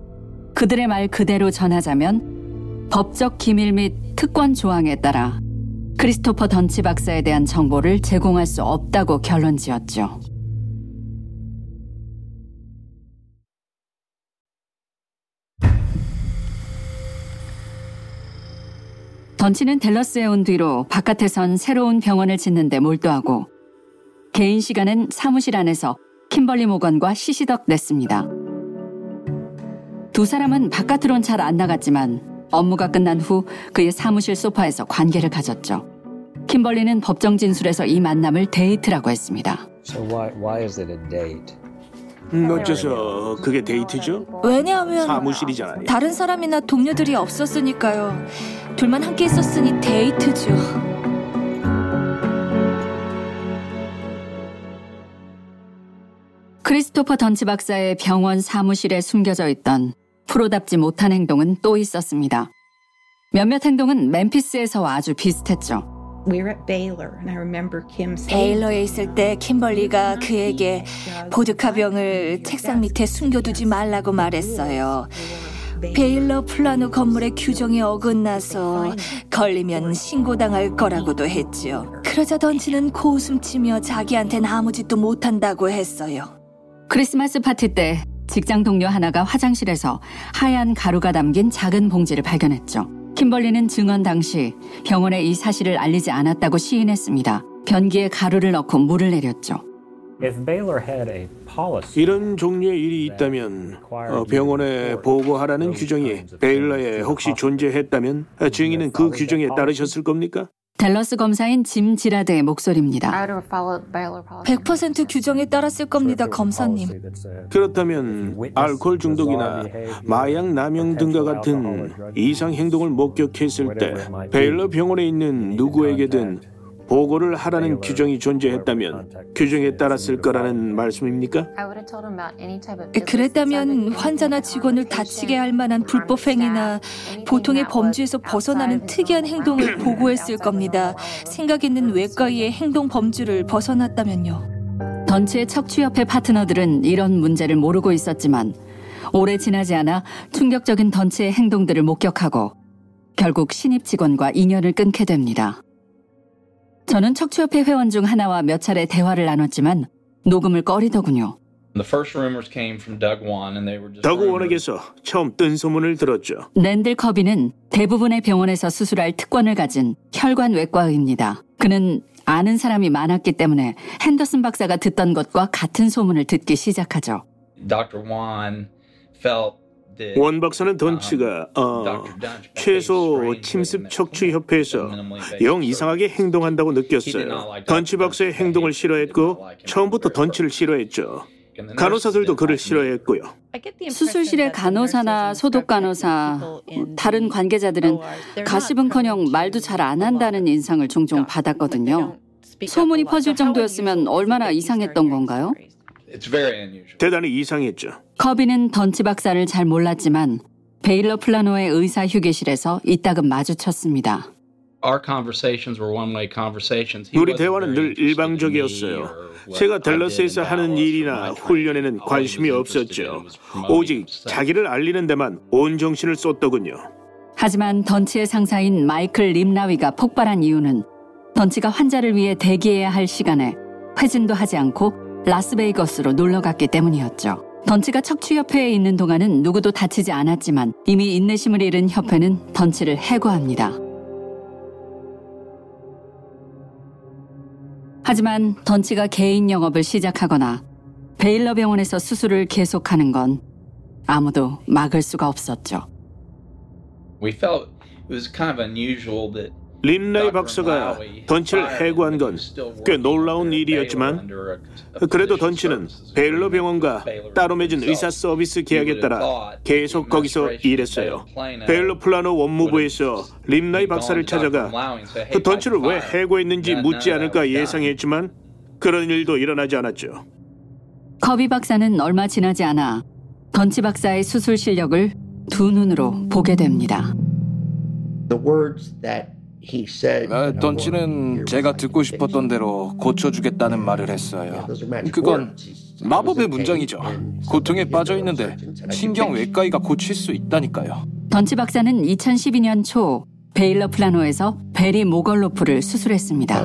그들의 0.56 0.88
말 0.88 1.08
그대로 1.08 1.52
전하자면 1.52 2.88
법적 2.92 3.38
기밀 3.38 3.74
및 3.74 3.94
특권 4.16 4.54
조항에 4.54 4.96
따라 4.98 5.40
크리스토퍼 5.98 6.48
던치 6.48 6.82
박사에 6.82 7.22
대한 7.22 7.46
정보를 7.46 8.02
제공할 8.02 8.46
수 8.46 8.64
없다고 8.64 9.22
결론 9.22 9.58
지었죠. 9.58 10.20
던치는 19.38 19.80
댈러스에 19.80 20.26
온 20.26 20.46
뒤로 20.46 20.86
바깥에선 20.90 21.58
새로운 21.58 22.00
병원을 22.00 22.38
짓는데 22.38 22.80
몰두하고 22.80 23.48
개인 24.32 24.62
시간은 24.62 25.10
사무실 25.12 25.58
안에서 25.58 25.98
킴벌리 26.34 26.66
모건과 26.66 27.14
시시덕댔습니다. 27.14 28.28
두 30.14 30.26
사람은 30.26 30.72
바깥으론 30.72 31.22
잘 31.22 31.40
안 31.40 31.58
나갔지만 31.58 32.22
업무가 32.52 32.88
끝난 32.88 33.22
후 33.22 33.46
그의 33.72 33.92
사무실 33.92 34.36
소파에서 34.36 34.86
관계를 34.86 35.30
가졌죠. 35.30 35.86
킴벌리는 36.48 37.02
법정 37.02 37.38
진술에서 37.38 37.86
이 37.86 38.00
만남을 38.00 38.48
데이트라고 38.48 39.12
했습니다. 39.12 39.68
So 39.88 40.02
why 40.08 40.32
why 40.36 40.64
is 40.64 40.80
it 40.80 40.92
a 40.92 40.98
date? 41.08 41.56
음, 42.34 42.50
어째서 42.50 43.36
그게 43.44 43.62
데이트죠? 43.62 44.26
왜냐하면 44.44 45.06
사무실이잖아요. 45.06 45.84
다른 45.84 46.12
사람이나 46.12 46.62
동료들이 46.62 47.14
없었으니까요. 47.14 48.26
둘만 48.76 49.04
함께 49.04 49.26
있었으니 49.26 49.80
데이트죠. 49.82 50.52
크리스토퍼 56.64 57.18
던치 57.18 57.44
박사의 57.44 57.98
병원 58.00 58.40
사무실에 58.40 59.02
숨겨져 59.02 59.50
있던 59.50 59.94
프로답지 60.28 60.78
못한 60.78 61.12
행동은 61.12 61.58
또 61.62 61.76
있었습니다. 61.76 62.50
몇몇 63.34 63.66
행동은 63.66 64.12
멤피스에서와 64.12 64.96
아주 64.96 65.14
비슷했죠. 65.14 65.84
We 66.26 66.40
were 66.40 66.52
at 66.52 66.66
Baylor, 66.66 67.16
and 67.18 67.30
I 67.30 67.36
remember 67.36 67.86
Kim 67.94 68.14
saying. 68.14 68.32
베일러에 68.32 68.84
있을 68.84 69.14
때 69.14 69.36
킴벌리가 69.36 70.20
그에게 70.20 70.86
보드카 71.32 71.74
병을 71.74 72.44
책상 72.44 72.80
밑에 72.80 73.06
숨겨두지 73.06 73.66
말라고 73.66 74.14
말했어요. 74.14 75.10
베일러 75.94 76.46
플라노 76.46 76.92
건물의 76.92 77.32
규정에 77.36 77.82
어긋나서 77.82 78.96
걸리면 79.30 79.94
신고당할 79.94 80.78
거라고도 80.78 81.28
했지요. 81.28 81.92
그러자 82.06 82.38
던치는 82.38 82.92
코웃음 82.92 83.42
치며 83.42 83.82
자기한텐 83.82 84.46
아무 84.46 84.72
짓도 84.72 84.96
못한다고 84.96 85.70
했어요. 85.70 86.43
크리스마스 86.90 87.40
파티 87.40 87.70
때 87.70 88.04
직장 88.28 88.64
동료 88.64 88.88
하나가 88.88 89.24
화장실에서 89.24 90.00
하얀 90.34 90.74
가루가 90.74 91.12
담긴 91.12 91.50
작은 91.50 91.90
봉지를 91.90 92.24
발견했죠. 92.24 92.90
킴벌리는 93.16 93.68
증언 93.68 94.02
당시 94.04 94.54
병원에 94.86 95.22
이 95.22 95.34
사실을 95.36 95.78
알리지 95.78 96.12
않았다고 96.12 96.58
시인했습니다. 96.58 97.44
변기에 97.66 98.10
가루를 98.10 98.52
넣고 98.52 98.80
물을 98.80 99.12
내렸죠. 99.12 99.62
If 100.22 100.46
Baylor 100.46 100.82
had 100.82 101.12
a 101.12 101.28
policy 101.54 102.02
이런 102.02 102.38
종류의 102.38 102.80
일이 102.80 103.06
있다면 103.08 103.78
어, 103.90 104.24
병원에 104.24 104.96
보고하라는 105.02 105.72
규정이 105.72 106.26
베일러에 106.40 107.02
혹시 107.02 107.34
존재했다면 107.36 108.26
어, 108.40 108.50
증인은 108.50 108.92
그 108.92 109.10
규정에 109.10 109.48
따르셨을 109.56 110.04
겁니까? 110.04 110.50
댈러스 110.78 111.16
검사인 111.16 111.64
짐 111.64 111.96
지라드의 111.96 112.42
목소리입니다. 112.44 113.10
100% 114.44 115.06
규정에 115.08 115.46
따랐을 115.46 115.86
겁니다, 115.86 116.26
검사님. 116.28 116.90
그렇다면 117.50 118.38
알코올 118.56 118.98
중독이나 118.98 119.64
마약 120.04 120.52
남용 120.52 120.98
등과 120.98 121.24
같은 121.24 121.92
이상 122.16 122.54
행동을 122.54 122.90
목격했을 122.90 123.78
때 123.78 123.94
베일러 124.32 124.68
병원에 124.68 125.08
있는 125.08 125.52
누구에게든 125.52 126.42
보고를 126.88 127.36
하라는 127.36 127.82
규정이 127.82 128.20
존재했다면 128.20 129.10
규정에 129.36 129.78
따랐을 129.78 130.22
거라는 130.22 130.76
말씀입니까? 130.76 131.48
그랬다면 133.08 133.94
환자나 133.94 134.42
직원을 134.42 134.86
다치게 134.86 135.36
할 135.36 135.54
만한 135.54 135.84
불법 135.84 136.28
행위나 136.28 136.80
보통의 137.28 137.68
범주에서 137.68 138.20
벗어나는 138.20 138.86
특이한 138.86 139.26
행동을 139.26 139.78
보고했을 139.78 140.38
겁니다. 140.38 140.96
생각 141.26 141.64
있는 141.64 141.94
외과의의 141.94 142.52
행동 142.52 142.88
범주를 142.88 143.46
벗어났다면요. 143.46 145.06
던치의 145.08 145.48
척추협회 145.48 146.06
파트너들은 146.06 146.86
이런 146.86 147.20
문제를 147.20 147.56
모르고 147.56 147.92
있었지만 147.92 148.56
오래 149.12 149.38
지나지 149.38 149.76
않아 149.76 150.04
충격적인 150.32 150.90
던치의 150.92 151.32
행동들을 151.34 151.84
목격하고 151.84 152.54
결국 153.16 153.54
신입 153.54 153.86
직원과 153.86 154.32
인연을 154.34 154.72
끊게 154.72 155.06
됩니다. 155.06 155.62
저는 156.86 157.14
척추협회 157.14 157.64
회원 157.64 157.90
중 157.90 158.04
하나와 158.06 158.42
몇 158.42 158.60
차례 158.62 158.86
대화를 158.86 159.26
나눴지만 159.26 159.86
녹음을 160.26 160.62
꺼리더군요. 160.62 161.38
더그 164.02 164.30
원에게서 164.30 164.80
처음 165.04 165.36
뜬 165.36 165.58
소문을 165.58 165.98
들었죠. 165.98 166.50
랜들 166.56 166.94
커비는 166.96 167.52
대부분의 167.72 168.22
병원에서 168.22 168.70
수술할 168.70 169.14
특권을 169.14 169.56
가진 169.56 169.96
혈관 170.14 170.54
외과의입니다. 170.54 171.44
그는 171.58 172.02
아는 172.26 172.58
사람이 172.58 172.90
많았기 172.92 173.32
때문에 173.34 173.74
핸더슨 174.04 174.44
박사가 174.44 174.78
듣던 174.78 175.14
것과 175.14 175.50
같은 175.52 175.90
소문을 175.90 176.26
듣기 176.26 176.56
시작하죠. 176.56 177.24
원 180.18 180.40
박사는 180.40 180.78
던치가 180.78 181.48
어, 181.56 182.04
최소 182.56 183.36
침습 183.42 183.90
척추 183.90 184.28
협회에서 184.30 184.90
영 185.42 185.64
이상하게 185.64 186.10
행동한다고 186.10 186.72
느꼈어요. 186.74 187.64
던치 187.68 187.98
박사의 187.98 188.34
행동을 188.34 188.74
싫어했고 188.74 189.46
처음부터 189.66 190.10
던치를 190.10 190.50
싫어했죠. 190.50 191.26
간호사들도 191.78 192.36
그를 192.36 192.58
싫어했고요. 192.58 193.22
수술실의 193.92 194.52
간호사나 194.52 195.36
소독 195.36 195.68
간호사, 195.68 196.62
다른 196.98 197.30
관계자들은 197.30 198.00
가십은커녕 198.46 199.26
말도 199.32 199.60
잘 199.60 199.80
안 199.82 200.02
한다는 200.02 200.48
인상을 200.48 200.88
종종 200.88 201.26
받았거든요. 201.28 202.18
소문이 202.66 203.04
퍼질 203.04 203.36
정도였으면 203.36 204.08
얼마나 204.08 204.50
이상했던 204.50 205.10
건가요? 205.10 205.54
대단히 206.98 207.30
이상했죠. 207.40 207.90
커비는 208.18 208.72
던치 208.72 209.04
박사를 209.04 209.46
잘 209.46 209.66
몰랐지만 209.66 210.40
베일러 210.84 211.18
플라노의 211.18 211.70
의사 211.70 212.06
휴게실에서 212.06 212.82
이따금 212.84 213.28
마주쳤습니다. 213.28 214.28
우리 217.16 217.36
대화는 217.38 217.74
늘 217.74 217.98
일방적이었어요. 217.98 219.10
제가 219.56 219.80
댈러스에서 219.80 220.44
하는 220.44 220.78
일이나 220.78 221.32
훈련에는 221.32 222.00
관심이 222.00 222.50
없었죠. 222.50 223.24
오직 223.70 224.06
자기를 224.08 224.68
알리는 224.68 225.08
데만 225.08 225.40
온 225.52 225.78
정신을 225.78 226.18
쏟더군요. 226.18 226.74
하지만 227.36 227.84
던치의 227.84 228.26
상사인 228.28 228.86
마이클 228.86 229.32
림라위가 229.32 229.92
폭발한 229.92 230.44
이유는 230.44 230.84
던치가 231.34 231.70
환자를 231.70 232.16
위해 232.16 232.36
대기해야 232.36 232.90
할 232.90 233.08
시간에 233.08 233.56
회진도 234.02 234.34
하지 234.34 234.58
않고 234.58 235.24
라스베이거스로 235.26 236.12
놀러 236.12 236.42
갔기 236.42 236.68
때문이었죠. 236.68 237.53
던치가 237.66 238.02
척추협회에 238.02 238.72
있는 238.72 238.98
동안은 238.98 239.42
누구도 239.42 239.72
다치지 239.72 240.12
않았지만 240.12 240.74
이미 240.86 241.16
인내심을 241.16 241.62
잃은 241.62 241.90
협회는 241.90 242.54
던치를 242.54 242.98
해고합니다. 242.98 243.72
하지만 248.04 248.56
던치가 248.66 249.08
개인 249.08 249.50
영업을 249.50 249.82
시작하거나 249.82 250.64
베일러 251.18 251.54
병원에서 251.54 252.00
수술을 252.00 252.48
계속하는 252.48 253.14
건 253.14 253.40
아무도 254.06 254.60
막을 254.68 255.02
수가 255.02 255.30
없었죠. 255.30 255.88
림라위 259.84 260.32
박사가 260.32 260.98
던치를 261.28 261.82
해고한 261.82 262.18
건 262.18 262.38
꽤 262.86 262.96
놀라운 262.98 263.52
일이었지만 263.52 264.30
그래도 265.10 265.36
던치는 265.38 265.88
베일러 266.16 266.50
병원과 266.50 267.04
따로 267.36 267.56
맺은 267.58 267.84
의사 267.84 268.10
서비스 268.10 268.64
계약에 268.64 269.00
따라 269.02 269.52
계속 269.64 270.08
거기서 270.10 270.54
일했어요. 270.54 271.26
베일러 271.68 272.00
플라노 272.00 272.36
원무부에서 272.38 273.26
림라위 273.46 273.88
박사를 273.88 274.26
찾아가 274.26 274.72
던치를 275.44 275.80
왜 275.80 276.00
해고했는지 276.00 276.76
묻지 276.76 277.12
않을까 277.12 277.50
예상했지만 277.50 278.32
그런 278.80 279.10
일도 279.10 279.38
일어나지 279.38 279.76
않았죠. 279.76 280.26
커비 281.22 281.48
박사는 281.50 282.00
얼마 282.00 282.28
지나지 282.28 282.64
않아 282.64 283.04
던치 283.52 283.82
박사의 283.82 284.24
수술 284.24 284.58
실력을 284.58 285.12
두 285.52 285.72
눈으로 285.72 286.28
보게 286.30 286.56
됩니다. 286.56 287.14
아, 288.30 289.33
던치는 290.60 291.46
제가 291.46 291.74
듣고 291.78 292.04
싶었던 292.04 292.48
대로 292.48 292.96
고쳐주겠다는 292.98 293.80
말을 293.80 294.10
했어요. 294.10 294.68
그건 295.12 295.56
마법의 296.04 296.48
문장이죠. 296.48 297.00
고통에 297.50 297.86
빠져 297.86 298.18
있는데 298.18 298.58
신경 298.92 299.34
외과의가 299.34 299.78
고칠 299.80 300.16
수 300.16 300.32
있다니까요. 300.34 301.06
던치 301.30 301.56
박사는 301.56 302.02
2012년 302.04 302.84
초 302.84 303.26
베일러 303.54 303.88
플라노에서 303.88 304.58
베리 304.74 305.06
모걸로프를 305.06 305.82
수술했습니다. 305.82 306.56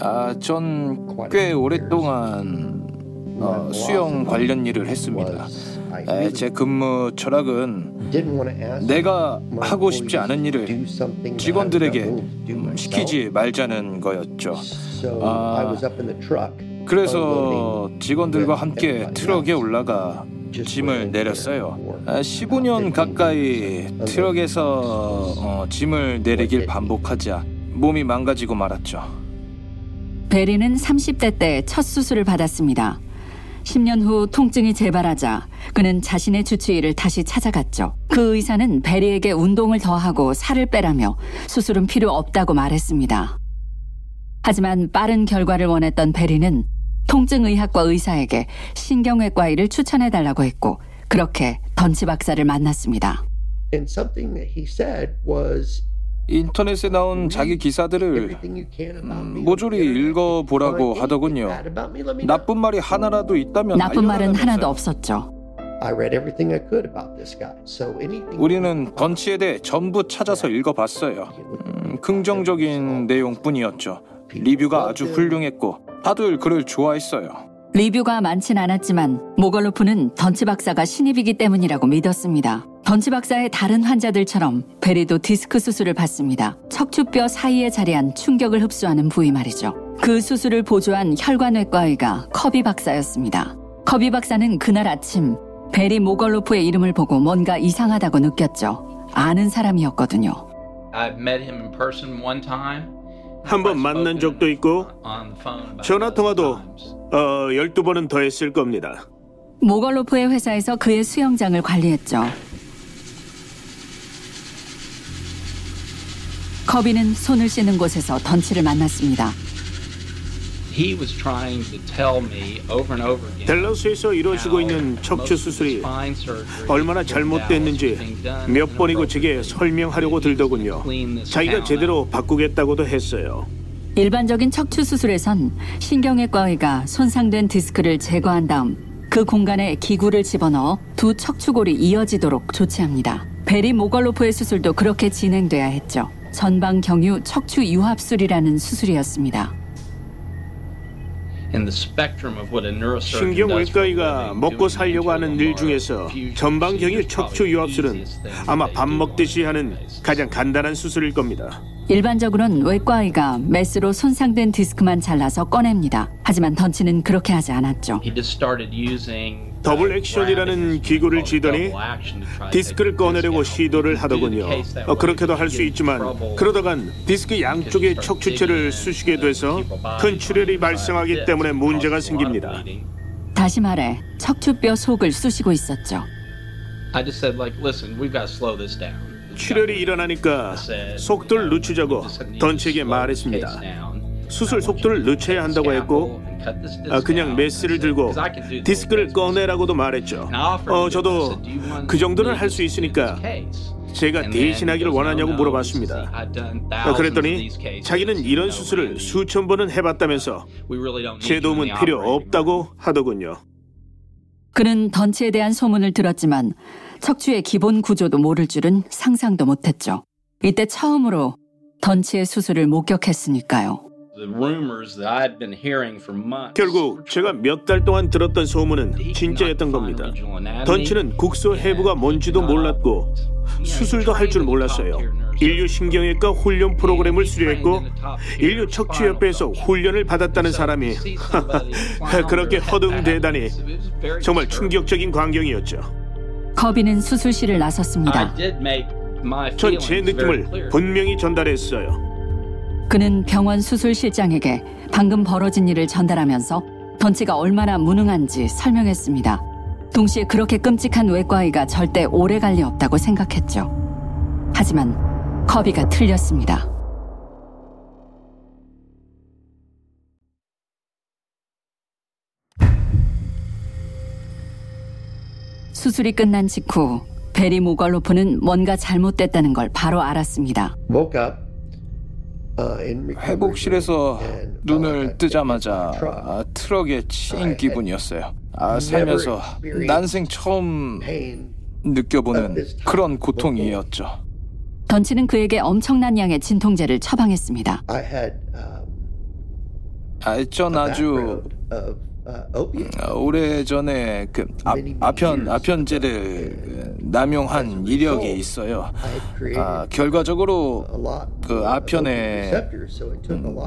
아, 0.00 0.34
전 0.38 1.06
꽤 1.30 1.52
오랫동안 1.52 2.86
어, 3.40 3.70
수영 3.72 4.24
관련 4.24 4.66
일을 4.66 4.86
했습니다. 4.86 5.46
에, 6.08 6.30
제 6.30 6.48
근무 6.50 7.10
철학은 7.16 8.10
내가 8.86 9.40
하고 9.60 9.90
싶지 9.90 10.16
않은 10.18 10.44
일을 10.46 10.86
직원들에게 11.36 12.00
음, 12.04 12.72
시키지 12.76 13.30
말자는 13.32 14.00
거였죠. 14.00 14.56
아, 15.22 15.74
그래서 16.86 17.90
직원들과 18.00 18.54
함께 18.54 19.06
트럭에 19.14 19.52
올라가 19.52 20.24
짐을 20.52 21.10
내렸어요. 21.12 21.78
아, 22.06 22.20
15년 22.20 22.92
가까이 22.92 23.86
트럭에서 24.04 25.34
어, 25.38 25.66
짐을 25.68 26.22
내리길 26.22 26.66
반복하자 26.66 27.44
몸이 27.74 28.02
망가지고 28.04 28.54
말았죠. 28.56 29.02
베리는 30.28 30.74
30대 30.74 31.38
때 31.38 31.62
첫 31.66 31.82
수술을 31.82 32.24
받았습니다. 32.24 32.98
10년 33.64 34.02
후 34.02 34.26
통증이 34.26 34.74
재발하자 34.74 35.46
그는 35.74 36.02
자신의 36.02 36.44
주치의를 36.44 36.94
다시 36.94 37.24
찾아갔죠. 37.24 37.94
그 38.08 38.34
의사는 38.34 38.82
베리에게 38.82 39.32
운동을 39.32 39.78
더하고 39.78 40.34
살을 40.34 40.66
빼라며 40.66 41.16
수술은 41.46 41.86
필요 41.86 42.10
없다고 42.10 42.54
말했습니다. 42.54 43.38
하지만 44.42 44.90
빠른 44.90 45.24
결과를 45.24 45.66
원했던 45.66 46.12
베리는 46.12 46.64
통증의학과 47.08 47.82
의사에게 47.82 48.46
신경외과 48.74 49.48
의를 49.48 49.68
추천해달라고 49.68 50.44
했고 50.44 50.80
그렇게 51.08 51.58
던치 51.76 52.06
박사를 52.06 52.42
만났습니다. 52.44 53.24
인터넷에 56.30 56.88
나온 56.88 57.28
자기 57.28 57.58
기사들을 57.58 58.38
음, 58.44 59.42
모조리 59.44 59.78
읽어보라고 59.78 60.94
하더군요. 60.94 61.48
나쁜 62.24 62.58
말이 62.58 62.78
하나라도 62.78 63.36
있다면 63.36 63.78
나쁜 63.78 64.06
말은. 64.06 64.36
하나도 64.36 64.68
없었죠. 64.68 65.34
우리는 68.36 68.94
던치에 68.94 69.38
대해 69.38 69.58
전부 69.58 70.06
찾아서 70.06 70.48
읽어봤어요. 70.48 71.28
음, 71.66 71.96
긍정적인 72.00 73.06
내용뿐이었죠. 73.08 74.02
리뷰가 74.32 74.88
아주 74.88 75.06
훌륭했고 75.06 75.78
다들 76.04 76.38
그를 76.38 76.62
좋아했어요. 76.64 77.49
리뷰가 77.72 78.20
많진 78.20 78.58
않았지만 78.58 79.34
모걸로프는 79.36 80.16
던치 80.16 80.44
박사가 80.44 80.84
신입이기 80.84 81.34
때문이라고 81.34 81.86
믿었습니다. 81.86 82.66
던치 82.84 83.10
박사의 83.10 83.50
다른 83.52 83.84
환자들처럼 83.84 84.64
베리도 84.80 85.18
디스크 85.18 85.60
수술을 85.60 85.94
받습니다. 85.94 86.56
척추뼈 86.68 87.28
사이에 87.28 87.70
자리한 87.70 88.14
충격을 88.16 88.60
흡수하는 88.62 89.08
부위 89.08 89.30
말이죠. 89.30 89.96
그 90.00 90.20
수술을 90.20 90.64
보조한 90.64 91.14
혈관외과 91.16 91.86
의가 91.86 92.26
커비 92.32 92.64
박사였습니다. 92.64 93.56
커비 93.86 94.10
박사는 94.10 94.58
그날 94.58 94.88
아침 94.88 95.36
베리 95.72 96.00
모걸로프의 96.00 96.66
이름을 96.66 96.92
보고 96.92 97.20
뭔가 97.20 97.56
이상하다고 97.56 98.18
느꼈죠. 98.18 99.06
아는 99.12 99.48
사람이었거든요. 99.48 100.32
I've 100.92 101.18
met 101.20 101.44
him 101.44 101.60
in 101.60 101.70
person 101.70 102.20
one 102.20 102.40
time. 102.40 102.99
한 103.44 103.62
번 103.62 103.78
만난 103.78 104.18
적도 104.20 104.48
있고 104.50 104.86
전화 105.82 106.06
12 106.08 106.14
통화도. 106.14 106.58
어 107.12 107.16
12번은 107.50 108.08
더 108.08 108.20
했을 108.20 108.52
겁니다. 108.52 109.04
모걸로프의 109.62 110.30
회사에서 110.30 110.76
그의 110.76 111.02
수영장을 111.02 111.60
관리했죠. 111.60 112.24
커비는 116.66 117.14
손을 117.14 117.48
씻는 117.48 117.78
곳에서 117.78 118.18
던치를 118.18 118.62
만났습니다. 118.62 119.30
델러스에서 123.46 124.14
이루어지고 124.14 124.60
있는 124.60 124.96
척추 125.02 125.36
수술이 125.36 125.82
얼마나 126.68 127.02
잘못됐는지 127.02 128.16
몇 128.48 128.76
번이고 128.76 129.06
제게 129.06 129.42
설명하려고 129.42 130.20
들더군요. 130.20 130.84
자기가 131.24 131.64
제대로 131.64 132.08
바꾸겠다고도 132.08 132.86
했어요. 132.86 133.46
일반적인 133.96 134.50
척추 134.50 134.84
수술에선 134.84 135.52
신경외과 135.80 136.48
의가 136.48 136.86
손상된 136.86 137.48
디스크를 137.48 137.98
제거한 137.98 138.46
다음 138.46 138.76
그 139.10 139.24
공간에 139.24 139.74
기구를 139.74 140.22
집어넣어 140.22 140.78
두 140.94 141.14
척추골이 141.14 141.74
이어지도록 141.74 142.52
조치합니다. 142.52 143.26
베리 143.44 143.72
모걸로프의 143.72 144.32
수술도 144.32 144.74
그렇게 144.74 145.10
진행돼야 145.10 145.66
했죠. 145.66 146.08
전방 146.30 146.80
경유 146.80 147.20
척추 147.24 147.64
유합술이라는 147.64 148.58
수술이었습니다. 148.58 149.59
신경외과의가 153.00 154.34
먹고 154.34 154.68
살려고 154.68 155.10
하는 155.10 155.38
일 155.38 155.54
중에서 155.56 156.08
전방경유 156.34 156.78
procedures 157.00 157.08
척추 157.08 157.48
유합술은 157.48 158.04
thing 158.04 158.44
아마 158.46 158.66
밥 158.68 158.88
먹듯이 158.88 159.42
하는. 159.42 159.76
가장 160.02 160.28
간단한 160.28 160.74
수술일 160.74 161.12
겁니다. 161.12 161.60
일반적으로는 161.90 162.62
외과의가 162.64 163.38
메스로 163.38 163.92
손상된 163.92 164.52
디스크만 164.52 165.00
잘라서 165.00 165.44
꺼냅니다. 165.46 166.08
하지만 166.22 166.54
던치는 166.54 167.02
그렇게 167.02 167.32
하지 167.32 167.50
않았죠. 167.50 168.00
He 168.04 168.14
just 168.14 168.36
started 168.36 168.70
using 168.72 169.50
double 169.62 169.96
action이라는 169.96 170.82
기구를 170.82 171.24
쥐더니 171.24 171.72
디스크를 172.52 172.96
꺼내려고 172.96 173.42
시도를 173.42 173.96
하더군요. 173.96 174.48
어, 174.86 174.94
그렇게도 174.94 175.34
할 175.34 175.50
수 175.50 175.62
있지만 175.62 176.00
그러다간 176.36 176.92
디스크 177.06 177.40
양쪽의 177.40 177.96
척추체를 177.96 178.70
쑤시게 178.70 179.18
돼서 179.18 179.64
큰 180.00 180.16
출혈이 180.16 180.58
발생하기 180.60 181.24
때문에 181.24 181.50
문제가 181.50 181.98
생깁니다. 182.00 182.62
다시 183.34 183.60
말해 183.60 183.98
척추뼈 184.16 184.76
속을 184.76 185.10
쑤시고 185.10 185.50
있었죠. 185.50 186.04
I 186.92 187.04
just 187.04 187.18
said 187.18 187.36
like, 187.36 187.58
listen, 187.60 187.98
we've 187.98 188.12
got 188.12 188.26
to 188.26 188.32
slow 188.32 188.56
this 188.56 188.78
down. 188.78 189.09
출혈이 189.40 189.72
일어나니까 189.78 190.54
속도를 190.98 191.48
늦추자고 191.48 192.04
던치에게 192.38 192.84
말했습니다. 192.84 193.60
수술 194.28 194.60
속도를 194.62 195.02
늦춰야 195.04 195.42
한다고 195.42 195.72
했고 195.72 196.22
아, 196.90 197.00
그냥 197.00 197.34
메스를 197.36 197.78
들고 197.80 198.12
디스크를 198.64 199.08
꺼내라고도 199.12 199.74
말했죠. 199.74 200.30
어, 200.68 200.88
저도 200.88 201.40
그 201.88 201.98
정도는 201.98 202.34
할 202.36 202.50
수 202.50 202.62
있으니까 202.62 203.18
제가 203.92 204.30
대신하기를 204.30 204.92
원하냐고 204.92 205.32
물어봤습니다. 205.32 206.12
아, 206.70 206.94
그랬더니 206.94 207.48
자기는 207.82 208.18
이런 208.20 208.50
수술을 208.50 209.00
수천 209.00 209.48
번은 209.48 209.70
해봤다면서 209.70 210.46
제 211.20 211.40
도움은 211.40 211.70
필요 211.80 211.98
없다고 212.14 212.68
하더군요. 212.76 213.36
그는 214.52 214.90
던치에 214.90 215.30
대한 215.30 215.52
소문을 215.52 215.92
들었지만 215.92 216.52
척추의 217.00 217.42
기본 217.42 217.82
구조도 217.82 218.18
모를 218.18 218.46
줄은 218.46 218.82
상상도 218.90 219.46
못했죠. 219.46 220.04
이때 220.42 220.66
처음으로 220.66 221.34
던치의 221.80 222.26
수술을 222.26 222.66
목격했으니까요. 222.66 223.86
The 224.16 224.30
rumors 224.34 224.96
that 224.96 225.08
I 225.08 225.20
had 225.22 225.38
been 225.38 225.54
hearing 225.54 226.02
for 226.02 226.18
months. 226.18 226.52
결국 226.54 227.08
제가 227.08 227.32
몇 227.32 227.64
달 227.64 227.84
동안 227.86 228.10
들었던 228.10 228.44
소문은 228.44 229.14
진짜였던 229.14 229.72
겁니다. 229.72 230.12
던치는 230.66 231.16
국소 231.16 231.56
해부가 231.56 231.94
뭔지도 231.94 232.42
몰랐고 232.42 233.14
수술도 233.64 234.12
할 234.12 234.28
줄 234.28 234.42
몰랐어요. 234.42 234.98
인류 235.40 235.66
신경외과 235.66 236.32
훈련 236.32 236.76
프로그램을 236.76 237.24
수료했고 237.24 237.82
인류 238.40 238.66
척추협회에서 238.68 239.52
훈련을 239.52 240.04
받았다는 240.04 240.52
사람이 240.52 240.94
그렇게 242.28 242.58
허둥대다니 242.58 243.48
정말 244.22 244.46
충격적인 244.50 245.10
광경이었죠. 245.12 245.99
커비는 246.56 247.00
수술실을 247.00 247.54
I 247.54 247.58
나섰습니다. 247.60 248.34
did 248.34 248.56
make 248.58 248.86
전제 249.56 250.00
느낌을 250.00 250.68
분명히 250.70 251.16
전달했어요. 251.16 252.08
그는 252.88 253.22
병원 253.24 253.60
수술실장에게 253.60 254.64
방금 254.92 255.22
벌어진 255.22 255.68
일을 255.68 255.86
전달하면서 255.86 256.62
던치가 256.98 257.36
얼마나 257.36 257.78
무능한지 257.78 258.48
설명했습니다. 258.48 259.40
동시에 259.94 260.24
그렇게 260.24 260.56
끔찍한 260.58 261.08
외과의가 261.08 261.66
절대 261.66 262.04
오래 262.04 262.38
갈 262.38 262.54
리 262.56 262.62
없다고 262.62 262.98
생각했죠. 262.98 263.70
하지만 264.54 264.96
커비가 265.46 265.88
틀렸습니다. 265.88 266.68
수술이 275.80 276.12
끝난 276.12 276.46
직후 276.46 277.00
베리 277.32 277.58
모걸로프는 277.60 278.40
뭔가 278.44 278.76
잘못됐다는 278.76 279.54
걸 279.54 279.70
바로 279.72 280.02
알았습니다. 280.02 280.76
회복실에서 283.18 284.20
눈을 284.62 285.16
뜨자마자 285.16 285.90
아, 286.02 286.44
트럭에 286.52 287.00
치인 287.08 287.56
기분이었어요. 287.56 288.34
아, 288.52 288.78
살면서 288.78 289.40
난생 289.86 290.26
처음 290.26 291.00
느껴보는 291.82 292.56
그런 292.84 293.18
고통이었죠. 293.18 294.04
던치는 294.86 295.28
그에게 295.28 295.60
엄청난 295.60 296.18
양의 296.18 296.40
진통제를 296.40 296.98
처방했습니다. 296.98 297.84
아, 300.22 300.44
전 300.50 300.76
아주 300.76 301.42
오래 303.14 303.64
전에 303.64 304.26
그 304.32 304.46
아, 304.64 304.74
아편 305.00 305.48
아편제를 305.48 306.96
남용한 306.98 307.86
이력이 307.86 308.32
있어요. 308.34 308.90
아, 309.56 309.86
결과적으로 309.90 310.86
그 311.46 311.66
아편의 311.66 312.50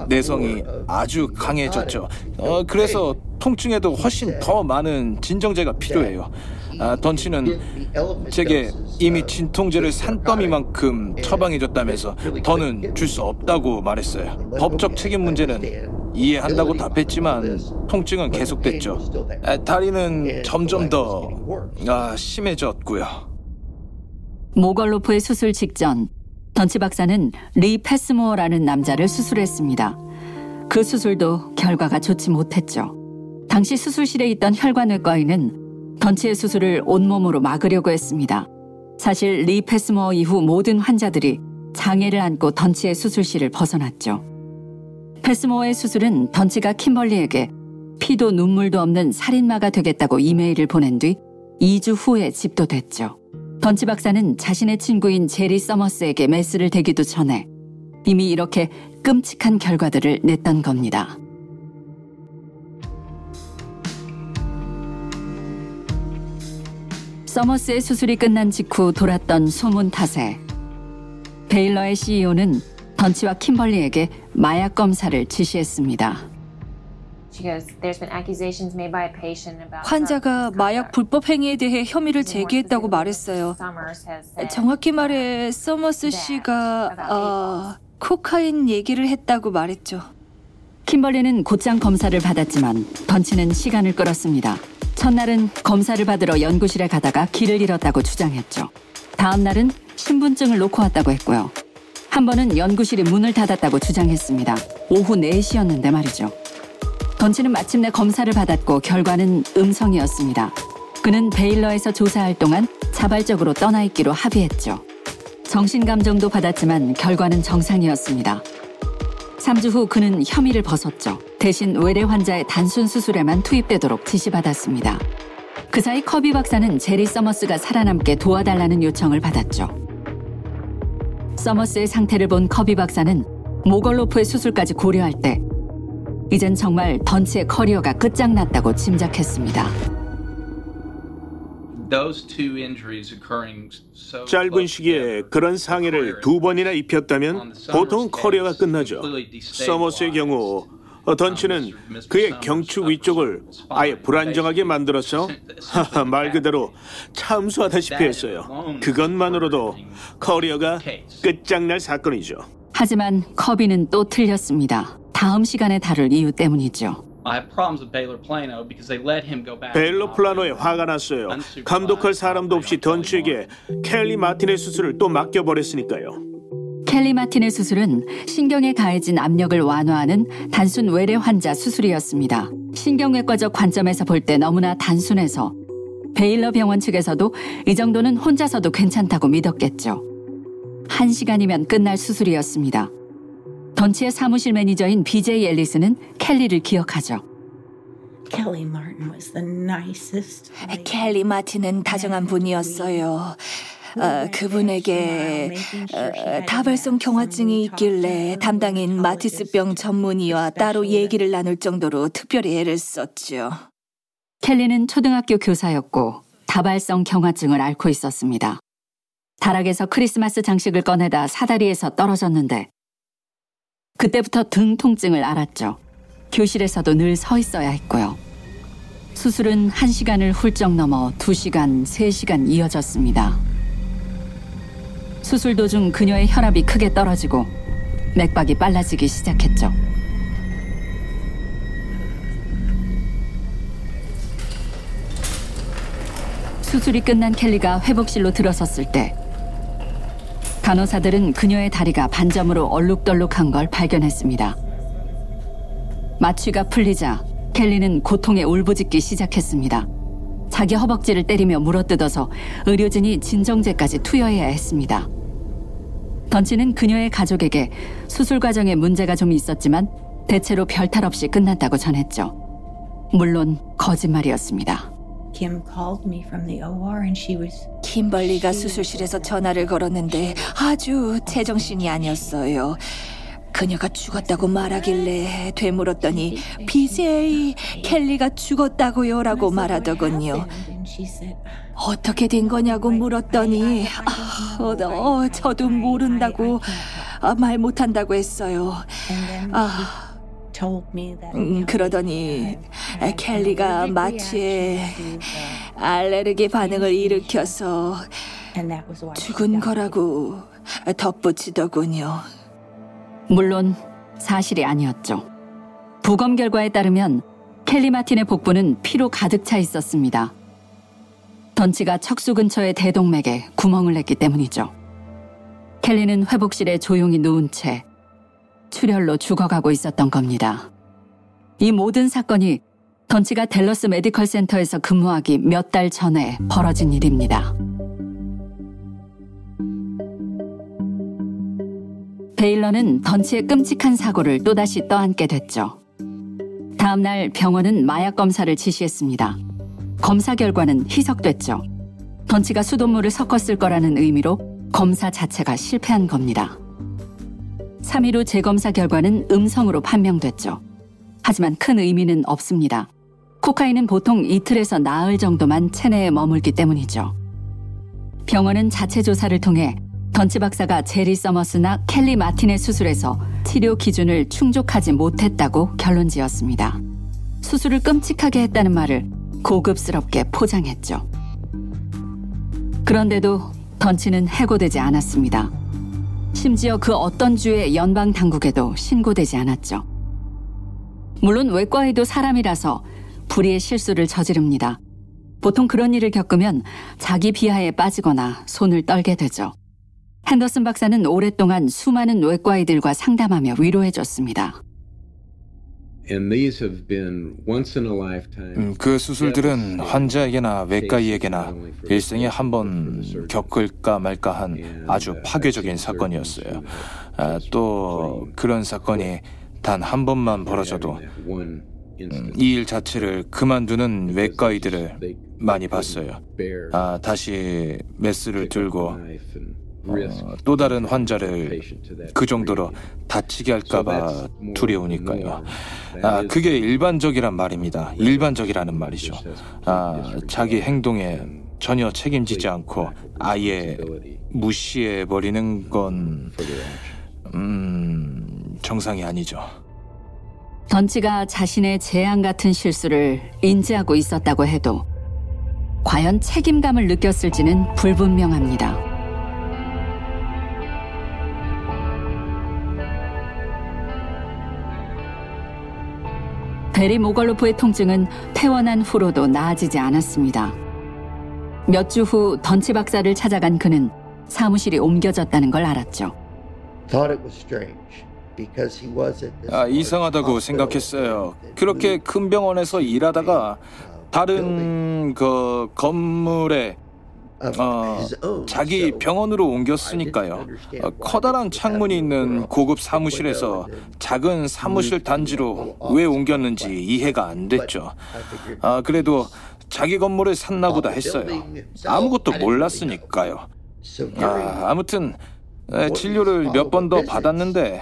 내성이 0.08 0.64
아주 0.88 1.28
강해졌죠. 1.34 2.08
어, 2.38 2.64
그래서 2.64 3.16
통증에도 3.40 3.94
훨씬 3.96 4.40
더 4.40 4.64
많은 4.64 5.20
진정제가 5.22 5.74
필요해요. 5.74 6.32
아, 6.80 6.96
던치는 6.96 7.60
제게 8.30 8.70
이미 9.00 9.26
진통제를 9.26 9.92
산더미만큼 9.92 11.16
처방해줬다면서 11.22 12.16
더는 12.44 12.94
줄 12.96 13.08
수 13.08 13.22
없다고 13.22 13.82
말했어요. 13.82 14.50
법적 14.58 14.96
책임 14.96 15.24
문제는 15.24 16.12
이해한다고 16.16 16.74
답했지만 16.76 17.60
통증은 17.88 18.32
계속됐죠. 18.32 19.28
아, 19.44 19.58
다리는 19.58 20.42
점점 20.44 20.90
더 20.90 21.30
아, 21.88 22.16
심해졌고요. 22.16 23.06
모걸로프의 24.56 25.20
수술 25.20 25.54
직전 25.54 26.08
던치 26.54 26.80
박사는 26.80 27.32
리 27.56 27.78
패스모어라는 27.80 28.64
남자를 28.66 29.08
수술했습니다. 29.08 29.98
그 30.70 30.84
수술도 30.84 31.56
결과가 31.56 32.00
좋지 32.00 32.30
못했죠. 32.30 32.96
당시 33.50 33.76
수술실에 33.78 34.30
있던 34.32 34.54
혈관외과의는 34.56 35.63
던치의 36.00 36.36
수술을 36.36 36.84
온몸으로 36.86 37.40
막으려고 37.40 37.92
했습니다. 37.92 38.48
사실 38.98 39.44
리 39.46 39.62
패스모어 39.62 40.14
이후 40.14 40.42
모든 40.42 40.80
환자들이 40.80 41.40
장애를 41.74 42.20
안고 42.20 42.52
던치의 42.52 42.96
수술실을 42.96 43.50
벗어났죠. 43.50 44.24
패스모어의 45.24 45.74
수술은 45.74 46.32
던치가 46.32 46.74
킴벌리에게 46.74 47.50
피도 48.00 48.32
눈물도 48.32 48.80
없는 48.82 49.12
살인마가 49.12 49.70
되겠다고 49.70 50.20
이메일을 50.20 50.68
보낸 50.68 51.00
뒤 51.00 51.16
2주 51.62 51.96
후에 51.96 52.32
집도됐죠. 52.32 53.18
던치 53.62 53.86
박사는 53.86 54.38
자신의 54.38 54.78
친구인 54.78 55.28
제리 55.28 55.58
서머스에게 55.58 56.28
메스를 56.28 56.70
대기도 56.70 57.04
전에 57.04 57.48
이미 58.06 58.30
이렇게 58.30 58.70
끔찍한 59.04 59.60
결과들을 59.60 60.20
냈던 60.24 60.62
겁니다. 60.62 61.18
서머스의 67.34 67.82
수술이 67.82 68.16
끝난 68.18 68.52
직후 68.52 68.94
돌았던 68.94 69.48
소문 69.48 69.90
탓에 69.90 70.38
베일러의 71.50 71.96
CEO는 71.96 72.62
던치와 72.96 73.34
킴벌리에게 73.34 74.08
마약 74.34 74.76
검사를 74.76 75.26
지시했습니다. 75.26 76.16
환자가 79.84 80.52
마약 80.52 80.92
불법 80.92 81.28
행위에 81.28 81.56
대해 81.56 81.84
혐의를 81.84 82.24
제기했다고 82.24 82.88
말했어요. 82.90 83.56
정확히 84.52 84.92
말해 84.92 85.52
서머스 85.52 86.12
씨가 86.12 86.92
어, 87.10 87.76
코카인 87.98 88.70
얘기를 88.70 89.08
했다고 89.08 89.50
말했죠. 89.50 90.02
킴벌리는 90.86 91.44
곧장 91.44 91.80
검사를 91.80 92.20
받았지만 92.20 92.86
던치는 93.08 93.54
시간을 93.54 93.96
끌었습니다. 93.96 94.56
첫날은 94.96 95.50
검사를 95.64 96.04
받으러 96.06 96.40
연구실에 96.42 96.88
가다가 96.88 97.28
길을 97.32 97.62
잃었다고 97.62 98.02
주장했죠. 98.02 98.70
다음 99.18 99.44
날은 99.44 99.72
신분증을 99.96 100.58
놓고 100.58 100.82
왔다고 100.82 101.12
했고요. 101.12 101.52
한 102.10 102.26
번은 102.26 102.58
연구실이 102.58 103.04
문을 103.04 103.34
닫았다고 103.34 103.80
주장했습니다. 103.80 104.56
오후 104.90 105.16
4시였는데 105.16 105.92
말이죠. 105.92 106.32
던치는 107.18 107.52
마침내 107.52 107.90
검사를 107.90 108.32
받았고 108.32 108.82
결과는 108.82 109.44
음성이었습니다. 109.58 110.54
그는 111.02 111.30
베일러에서 111.30 111.92
조사할 111.92 112.36
동안 112.36 112.68
자발적으로 112.94 113.54
떠나 113.54 113.84
있기로 113.84 114.12
합의했죠. 114.12 114.84
정신감정도 115.48 116.30
받았지만 116.30 116.94
결과는 116.94 117.44
정상이었습니다. 117.44 118.42
3주 119.44 119.74
후 119.74 119.88
그는 119.88 120.24
혐의를 120.26 120.62
벗었죠. 120.62 121.20
대신 121.38 121.76
외래 121.76 122.02
환자의 122.02 122.46
단순 122.48 122.88
수술에만 122.88 123.44
투입되도록 123.44 124.06
지시받았습니다. 124.06 124.98
그 125.70 125.82
사이 125.82 126.02
커비 126.02 126.32
박사는 126.32 126.80
제리 126.80 127.06
서머스가 127.06 127.58
살아남게 127.58 128.16
도와달라는 128.16 128.82
요청을 128.84 129.20
받았죠. 129.20 129.68
서머스의 131.36 131.88
상태를 131.88 132.30
본 132.30 132.48
커비 132.48 132.76
박사는 132.76 133.26
모걸로프의 133.66 134.24
수술까지 134.24 134.76
고려할 134.76 135.12
때 135.22 135.42
이젠 136.32 136.56
정말 136.56 136.98
던치의 137.06 137.48
커리어가 137.48 137.92
끝장났다고 137.94 138.74
짐작했습니다. 138.74 139.93
짧은 144.28 144.68
시기에 144.68 145.22
그런 145.30 145.58
상해를 145.58 146.22
두 146.22 146.40
번이나 146.40 146.72
입혔다면 146.72 147.54
보통 147.72 148.10
커리어가 148.12 148.54
끝나죠. 148.54 149.02
서머스의 149.42 150.12
경우 150.14 150.68
던치는 151.18 151.72
그의 152.10 152.40
경추 152.40 152.88
위쪽을 152.88 153.44
아예 153.70 153.96
불안정하게 153.96 154.64
만들어서 154.64 155.28
말 156.08 156.32
그대로 156.32 156.74
참수하다시피 157.14 158.04
했어요. 158.04 158.78
그것만으로도 158.82 159.76
커리어가 160.20 160.80
끝장날 161.22 161.80
사건이죠. 161.80 162.38
하지만 162.74 163.24
커비는 163.36 163.90
또 163.90 164.04
틀렸습니다. 164.06 164.98
다음 165.12 165.44
시간에 165.44 165.78
다룰 165.78 166.12
이유 166.12 166.32
때문이죠. 166.32 167.13
베일러 169.74 170.14
플라노에 170.14 170.52
화가 170.52 170.86
났어요. 170.86 171.30
감독할 171.64 172.14
사람도 172.14 172.56
없이 172.56 172.80
던치에게 172.80 173.48
켈리 173.84 174.18
마틴의 174.18 174.58
수술을 174.58 174.98
또 174.98 175.10
맡겨버렸으니까요. 175.10 176.22
켈리 176.86 177.14
마틴의 177.14 177.50
수술은 177.50 178.06
신경에 178.28 178.74
가해진 178.74 179.18
압력을 179.18 179.60
완화하는 179.60 180.28
단순 180.52 180.90
외래 180.90 181.16
환자 181.16 181.54
수술이었습니다. 181.54 182.50
신경외과적 182.76 183.54
관점에서 183.54 184.06
볼 184.06 184.22
때 184.22 184.38
너무나 184.38 184.76
단순해서 184.76 185.54
베일러 186.16 186.52
병원 186.52 186.80
측에서도 186.80 187.34
이 187.66 187.74
정도는 187.74 188.18
혼자서도 188.18 188.70
괜찮다고 188.72 189.28
믿었겠죠. 189.30 190.04
한 190.88 191.12
시간이면 191.12 191.66
끝날 191.66 191.98
수술이었습니다. 191.98 192.92
던치의 193.76 194.12
사무실 194.12 194.54
매니저인 194.54 195.04
BJ 195.04 195.48
앨리스는 195.48 195.96
켈리를 196.24 196.58
기억하죠. 196.60 197.22
켈리 200.86 201.24
마틴은 201.26 201.84
다정한 201.84 202.26
분이었어요. 202.26 203.36
어, 203.96 204.28
그분에게 204.32 205.54
어, 205.94 206.46
다발성 206.48 206.98
경화증이 207.00 207.66
있길래 207.66 208.38
담당인 208.42 209.02
마티스병 209.02 209.76
전문의와 209.76 210.52
따로 210.52 210.88
얘기를 210.88 211.30
나눌 211.30 211.58
정도로 211.58 212.08
특별히 212.08 212.58
애를 212.58 212.78
썼죠. 212.78 213.52
켈리는 214.42 214.88
초등학교 214.88 215.38
교사였고 215.38 216.22
다발성 216.48 217.04
경화증을 217.04 217.60
앓고 217.60 217.90
있었습니다. 217.90 218.60
다락에서 219.42 219.88
크리스마스 219.88 220.42
장식을 220.42 220.84
꺼내다 220.84 221.28
사다리에서 221.28 221.90
떨어졌는데 221.92 222.70
그때부터 223.98 224.44
등 224.44 224.78
통증을 224.78 225.22
앓았죠. 225.22 225.83
교실에서도 226.34 226.96
늘 226.96 227.16
서 227.16 227.38
있어야 227.38 227.70
했고요. 227.70 228.18
수술은 229.14 229.70
1시간을 229.70 230.32
훌쩍 230.34 230.74
넘어 230.74 231.12
2시간, 231.20 231.84
3시간 231.84 232.50
이어졌습니다. 232.50 233.38
수술 235.22 235.56
도중 235.56 235.92
그녀의 235.92 236.28
혈압이 236.30 236.64
크게 236.64 236.94
떨어지고 236.94 237.46
맥박이 238.16 238.56
빨라지기 238.56 239.08
시작했죠. 239.08 239.72
수술이 246.62 247.02
끝난 247.02 247.32
켈리가 247.32 247.82
회복실로 247.82 248.32
들어섰을 248.32 248.92
때 248.92 249.16
간호사들은 250.64 251.34
그녀의 251.34 251.70
다리가 251.70 252.08
반점으로 252.08 252.66
얼룩덜룩한 252.68 253.52
걸 253.52 253.70
발견했습니다. 253.70 254.56
마취가 256.20 256.64
풀리자 256.70 257.24
켈리는 257.54 258.02
고통에 258.02 258.44
울부짖기 258.44 259.00
시작했습니다. 259.00 259.88
자기 260.50 260.76
허벅지를 260.76 261.24
때리며 261.24 261.60
물어뜯어서 261.60 262.30
의료진이 262.66 263.20
진정제까지 263.20 264.00
투여해야 264.00 264.46
했습니다. 264.46 265.08
던치는 266.30 266.74
그녀의 266.74 267.10
가족에게 267.10 267.70
수술 268.08 268.40
과정에 268.40 268.76
문제가 268.76 269.16
좀 269.16 269.32
있었지만 269.32 269.88
대체로 270.28 270.66
별탈 270.66 271.06
없이 271.06 271.28
끝났다고 271.28 271.78
전했죠. 271.78 273.10
물론 273.14 273.60
거짓말이었습니다. 273.78 274.92
Kim 275.34 275.62
called 275.66 276.08
me 276.08 276.22
from 276.22 276.46
the 276.48 276.62
OR 276.64 277.04
and 277.04 277.20
she 277.20 277.40
was 277.40 277.68
kim벌리가 277.84 278.54
수술실에서 278.54 279.20
전화를 279.20 279.66
걸었는데 279.66 280.36
아주 280.60 281.20
제정신이 281.26 281.90
아니었어요. 281.90 282.76
그녀가 283.54 283.88
죽었다고 283.88 284.48
말하길래 284.48 285.54
되물었더니 285.56 286.38
BJ 286.66 287.54
켈리가 287.84 288.30
죽었다고요라고 288.30 289.52
말하더군요. 289.52 290.48
어떻게 291.76 292.28
된 292.28 292.48
거냐고 292.48 292.90
물었더니 292.92 293.88
아, 294.06 294.58
어, 294.62 294.70
어, 294.72 295.30
저도 295.30 295.70
모른다고 295.70 296.60
아, 297.22 297.36
말 297.36 297.58
못한다고 297.58 298.16
했어요. 298.16 298.74
아, 299.52 300.14
음, 301.36 301.66
그러더니 301.66 302.58
켈리가 303.18 303.88
마취에 303.88 304.84
알레르기 305.76 306.48
반응을 306.50 306.94
일으켜서 306.94 307.96
죽은 309.16 309.60
거라고 309.60 310.42
덧붙이더군요. 310.98 312.43
물론 313.34 313.76
사실이 314.20 314.64
아니었죠. 314.64 315.28
부검 316.04 316.36
결과에 316.36 316.70
따르면 316.70 317.22
켈리 317.66 317.90
마틴의 317.90 318.26
복부는 318.26 318.78
피로 318.84 319.10
가득 319.10 319.44
차 319.46 319.58
있었습니다. 319.58 320.34
던치가 321.56 321.98
척수 321.98 322.34
근처의 322.34 322.74
대동맥에 322.74 323.46
구멍을 323.56 323.94
냈기 323.94 324.16
때문이죠. 324.16 324.72
켈리는 325.82 326.28
회복실에 326.28 326.78
조용히 326.78 327.18
누운 327.18 327.50
채 327.52 327.84
출혈로 328.70 329.18
죽어가고 329.18 329.72
있었던 329.72 330.10
겁니다. 330.12 330.70
이 331.60 331.72
모든 331.72 332.10
사건이 332.10 332.60
던치가 333.08 333.46
델러스 333.46 333.88
메디컬 333.88 334.26
센터에서 334.26 334.80
근무하기 334.80 335.40
몇 335.40 335.72
달 335.72 335.90
전에 335.90 336.38
벌어진 336.50 336.94
일입니다. 336.94 337.54
베일러는 342.44 343.00
던치의 343.00 343.48
끔찍한 343.48 343.96
사고를 343.96 344.44
또다시 344.44 344.86
떠안게 344.90 345.28
됐죠. 345.28 345.80
다음 346.78 347.02
날 347.02 347.30
병원은 347.30 347.86
마약 347.86 348.18
검사를 348.18 348.54
지시했습니다. 348.54 349.38
검사 350.02 350.36
결과는 350.36 350.84
희석됐죠. 350.90 351.64
던치가 352.28 352.62
수돗물을 352.62 353.10
섞었을 353.12 353.56
거라는 353.56 353.98
의미로 353.98 354.38
검사 354.74 355.10
자체가 355.10 355.56
실패한 355.56 356.08
겁니다. 356.08 356.60
3일 357.82 358.16
후 358.16 358.26
재검사 358.26 358.72
결과는 358.72 359.28
음성으로 359.32 359.80
판명됐죠. 359.80 360.60
하지만 361.24 361.56
큰 361.56 361.80
의미는 361.80 362.24
없습니다. 362.26 362.90
코카인은 363.42 363.88
보통 363.88 364.26
이틀에서 364.26 364.80
나흘 364.80 365.18
정도만 365.18 365.72
체내에 365.72 366.12
머물기 366.12 366.52
때문이죠. 366.52 367.16
병원은 368.26 368.70
자체 368.70 369.02
조사를 369.02 369.40
통해 369.40 369.78
던치 370.14 370.38
박사가 370.38 370.84
제리 370.84 371.16
서머스나 371.16 371.82
켈리 371.88 372.16
마틴의 372.16 372.60
수술에서 372.60 373.20
치료 373.44 373.76
기준을 373.76 374.30
충족하지 374.30 374.92
못했다고 374.92 375.76
결론 375.76 376.08
지었습니다. 376.08 376.80
수술을 377.42 377.80
끔찍하게 377.80 378.44
했다는 378.44 378.72
말을 378.74 379.10
고급스럽게 379.44 380.26
포장했죠. 380.32 381.10
그런데도 382.86 383.52
던치는 383.80 384.28
해고되지 384.28 384.80
않았습니다. 384.80 385.52
심지어 386.34 386.78
그 386.78 386.94
어떤 386.94 387.36
주의 387.36 387.76
연방 387.76 388.14
당국에도 388.14 388.76
신고되지 388.76 389.36
않았죠. 389.38 389.84
물론 391.22 391.50
외과에도 391.50 392.06
사람이라서 392.06 392.84
불의의 393.30 393.60
실수를 393.60 394.06
저지릅니다. 394.06 394.80
보통 395.42 395.68
그런 395.68 395.94
일을 395.96 396.12
겪으면 396.12 396.62
자기 397.00 397.32
비하에 397.32 397.72
빠지거나 397.72 398.44
손을 398.46 398.86
떨게 398.86 399.16
되죠. 399.16 399.54
핸더슨 400.28 400.64
박사는 400.64 401.06
오랫동안 401.06 401.68
수많은 401.68 402.24
외과 402.24 402.58
의들과 402.58 402.94
상담하며 402.94 403.56
위로해 403.60 403.92
줬습니다. 403.92 404.64
음, 408.58 408.74
그 408.78 408.98
수술들은 408.98 409.80
환자에게나 409.80 410.64
외과의에게나 410.64 411.54
일생에 411.90 412.28
한 412.28 412.52
번 412.52 413.02
겪을까 413.30 414.00
말까 414.00 414.32
한 414.32 414.86
아주 414.88 415.16
파괴적인 415.24 415.78
사건이었어요. 415.78 416.62
아, 417.16 417.40
또 417.52 418.28
그런 418.36 418.64
사건이 418.64 419.20
단 419.62 419.82
한 419.82 420.06
번만 420.06 420.44
벌어져도 420.44 421.00
음, 422.02 422.34
이일 422.38 422.66
자체를 422.66 423.24
그만두는 423.32 424.10
외과의들을 424.14 425.00
많이 425.40 425.70
봤어요. 425.70 426.20
아, 426.74 427.00
다시 427.02 427.78
메스를 427.98 428.50
들고 428.50 428.90
어, 428.90 428.98
또 430.44 430.56
다른 430.56 430.86
환자를 430.86 431.60
그 432.14 432.26
정도로 432.26 432.72
다치게 433.08 433.52
할까봐 433.52 434.28
두려우니까요. 434.56 435.44
아, 436.02 436.24
그게 436.24 436.58
일반적이란 436.58 437.34
말입니다. 437.34 437.94
일반적이라는 437.98 438.74
말이죠. 438.78 439.14
아, 439.66 440.16
자기 440.28 440.62
행동에 440.62 441.22
전혀 441.60 441.92
책임지지 441.92 442.48
않고 442.48 442.90
아예 443.20 443.78
무시해 444.32 445.06
버리는 445.06 445.70
건 445.70 446.32
음, 447.36 448.58
정상이 448.62 449.04
아니죠. 449.04 449.40
던치가 450.70 451.26
자신의 451.26 451.80
재앙 451.80 452.22
같은 452.22 452.54
실수를 452.54 453.22
인지하고 453.42 453.96
있었다고 453.96 454.46
해도 454.48 454.86
과연 455.84 456.22
책임감을 456.22 456.88
느꼈을지는 456.88 457.76
불분명합니다. 457.76 458.93
베리 466.84 467.00
모걸로프의 467.00 467.56
통증은 467.56 468.08
퇴원한 468.34 468.82
후로도 468.82 469.28
나아지지 469.28 469.80
않았습니다. 469.80 470.54
몇 471.66 471.88
주 471.88 472.04
후 472.04 472.38
던치 472.42 472.74
박사를 472.74 473.16
찾아간 473.16 473.58
그는 473.58 473.90
사무실이 474.28 474.80
옮겨졌다는 474.80 475.50
걸 475.50 475.64
알았죠. 475.64 476.12
아, 479.50 479.66
이상하다고 479.66 480.42
생각했어요. 480.42 481.36
그렇게 481.56 482.00
큰 482.00 482.30
병원에서 482.30 482.82
일하다가 482.82 483.58
다른 484.12 485.14
그 485.14 485.70
건물에 485.76 486.76
어, 487.60 488.06
자기 488.46 488.92
병원으로 489.00 489.48
옮겼으니까요. 489.48 490.46
어, 490.82 490.90
커다란 491.00 491.52
창문이 491.52 491.98
있는 491.98 492.48
고급 492.48 492.80
사무실에서 492.80 493.68
작은 494.00 494.48
사무실 494.48 495.04
단지로 495.04 495.78
왜 495.92 496.06
옮겼는지 496.06 496.84
이해가 496.84 497.28
안 497.28 497.48
됐죠. 497.50 497.92
아, 498.62 498.82
그래도 498.82 499.26
자기 499.70 499.98
건물을 499.98 500.36
샀나 500.36 500.72
보다 500.72 500.90
했어요. 500.90 501.26
아무것도 501.86 502.34
몰랐으니까요. 502.40 503.48
아, 504.24 504.70
아무튼 504.70 505.16
진료를 505.94 506.52
몇 506.54 506.70
번 506.70 506.90
더 506.90 507.02
받았는데 507.04 507.82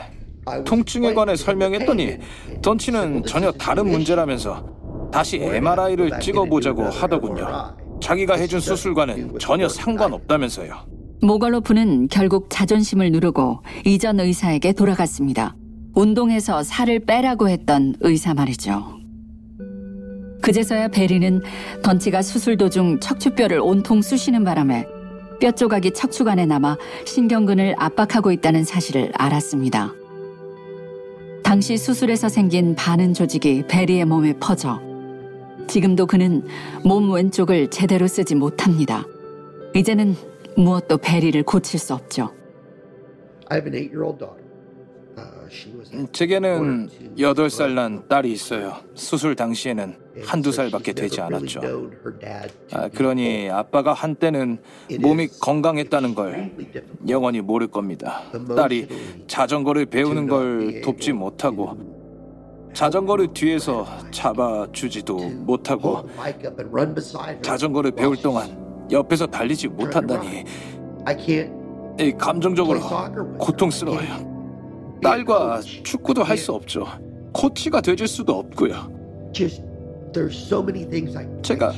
통증에 0.66 1.14
관해 1.14 1.36
설명했더니 1.36 2.18
던치는 2.62 3.26
전혀 3.26 3.52
다른 3.52 3.90
문제라면서 3.90 4.66
다시 5.12 5.38
MRI를 5.38 6.20
찍어보자고 6.20 6.84
하더군요. 6.86 7.76
자기가 8.02 8.36
해준 8.36 8.60
수술과는 8.60 9.38
전혀 9.40 9.70
상관없다면서요. 9.70 10.74
모걸로프는 11.22 12.08
결국 12.10 12.48
자존심을 12.50 13.12
누르고 13.12 13.62
이전 13.86 14.20
의사에게 14.20 14.74
돌아갔습니다. 14.74 15.56
운동해서 15.94 16.64
살을 16.64 17.00
빼라고 17.06 17.48
했던 17.50 17.96
의사 18.00 18.34
말이죠. 18.34 19.00
그제서야 20.42 20.88
베리는 20.88 21.42
던치가 21.84 22.24
수술 22.24 22.58
도중 22.58 23.00
척추뼈를 23.00 23.60
온통 23.60 24.02
쑤시는 24.02 24.44
바람에 24.44 24.88
뼈 25.40 25.52
조각이 25.52 25.92
척추관에 25.92 26.46
남아 26.48 26.78
신경근을 27.06 27.76
압박하고 27.78 28.32
있다는 28.32 28.64
사실을 28.64 29.12
알았습니다. 29.16 29.94
당시 31.44 31.78
수술에서 31.78 32.30
생긴 32.30 32.76
반은 32.76 33.14
조직이 33.14 33.64
베리의 33.68 34.06
몸에 34.06 34.34
퍼져 34.40 34.80
지금도 35.68 36.06
그는 36.08 36.44
몸 36.84 37.12
왼쪽을 37.12 37.70
제대로 37.70 38.08
쓰지 38.08 38.36
못합니다. 38.36 39.06
이제는 39.76 40.16
무엇도 40.58 40.98
베리를 40.98 41.42
고칠 41.44 41.80
수 41.80 41.94
없죠. 41.94 42.32
제게는 46.14 46.90
8살 47.18 47.74
난 47.74 48.08
딸이 48.08 48.32
있어요. 48.32 48.76
수술 48.96 49.36
당시에는 49.36 49.96
한두 50.24 50.52
살밖에 50.52 50.94
되지 50.94 51.20
않았죠. 51.22 51.62
아, 52.72 52.88
그러니 52.90 53.50
아빠가 53.50 53.94
한때는 53.94 54.60
몸이 55.00 55.28
건강했다는 55.42 56.16
걸 56.16 56.52
영원히 57.10 57.42
모를 57.42 57.68
겁니다. 57.68 58.24
딸이 58.56 58.88
자전거를 59.28 59.88
배우는 59.88 60.28
걸 60.28 60.82
돕지 60.82 61.12
못하고 61.12 62.01
자전거를 62.74 63.34
뒤에서 63.34 63.86
잡아주지도 64.12 65.18
못하고 65.46 66.04
자전거를 67.42 67.92
배울 67.92 68.16
동안 68.18 68.86
옆에서 68.92 69.26
달리지 69.28 69.68
못한다니 69.70 70.44
이 72.00 72.12
감정적으로 72.18 72.80
고통스러워요. 73.38 74.32
딸과 75.04 75.62
축구도 75.62 76.24
할 76.24 76.38
수 76.38 76.54
없죠. 76.54 76.86
코치가 77.34 77.82
되줄 77.82 78.08
수도 78.08 78.34
없고요. 78.40 78.92
제가 81.42 81.72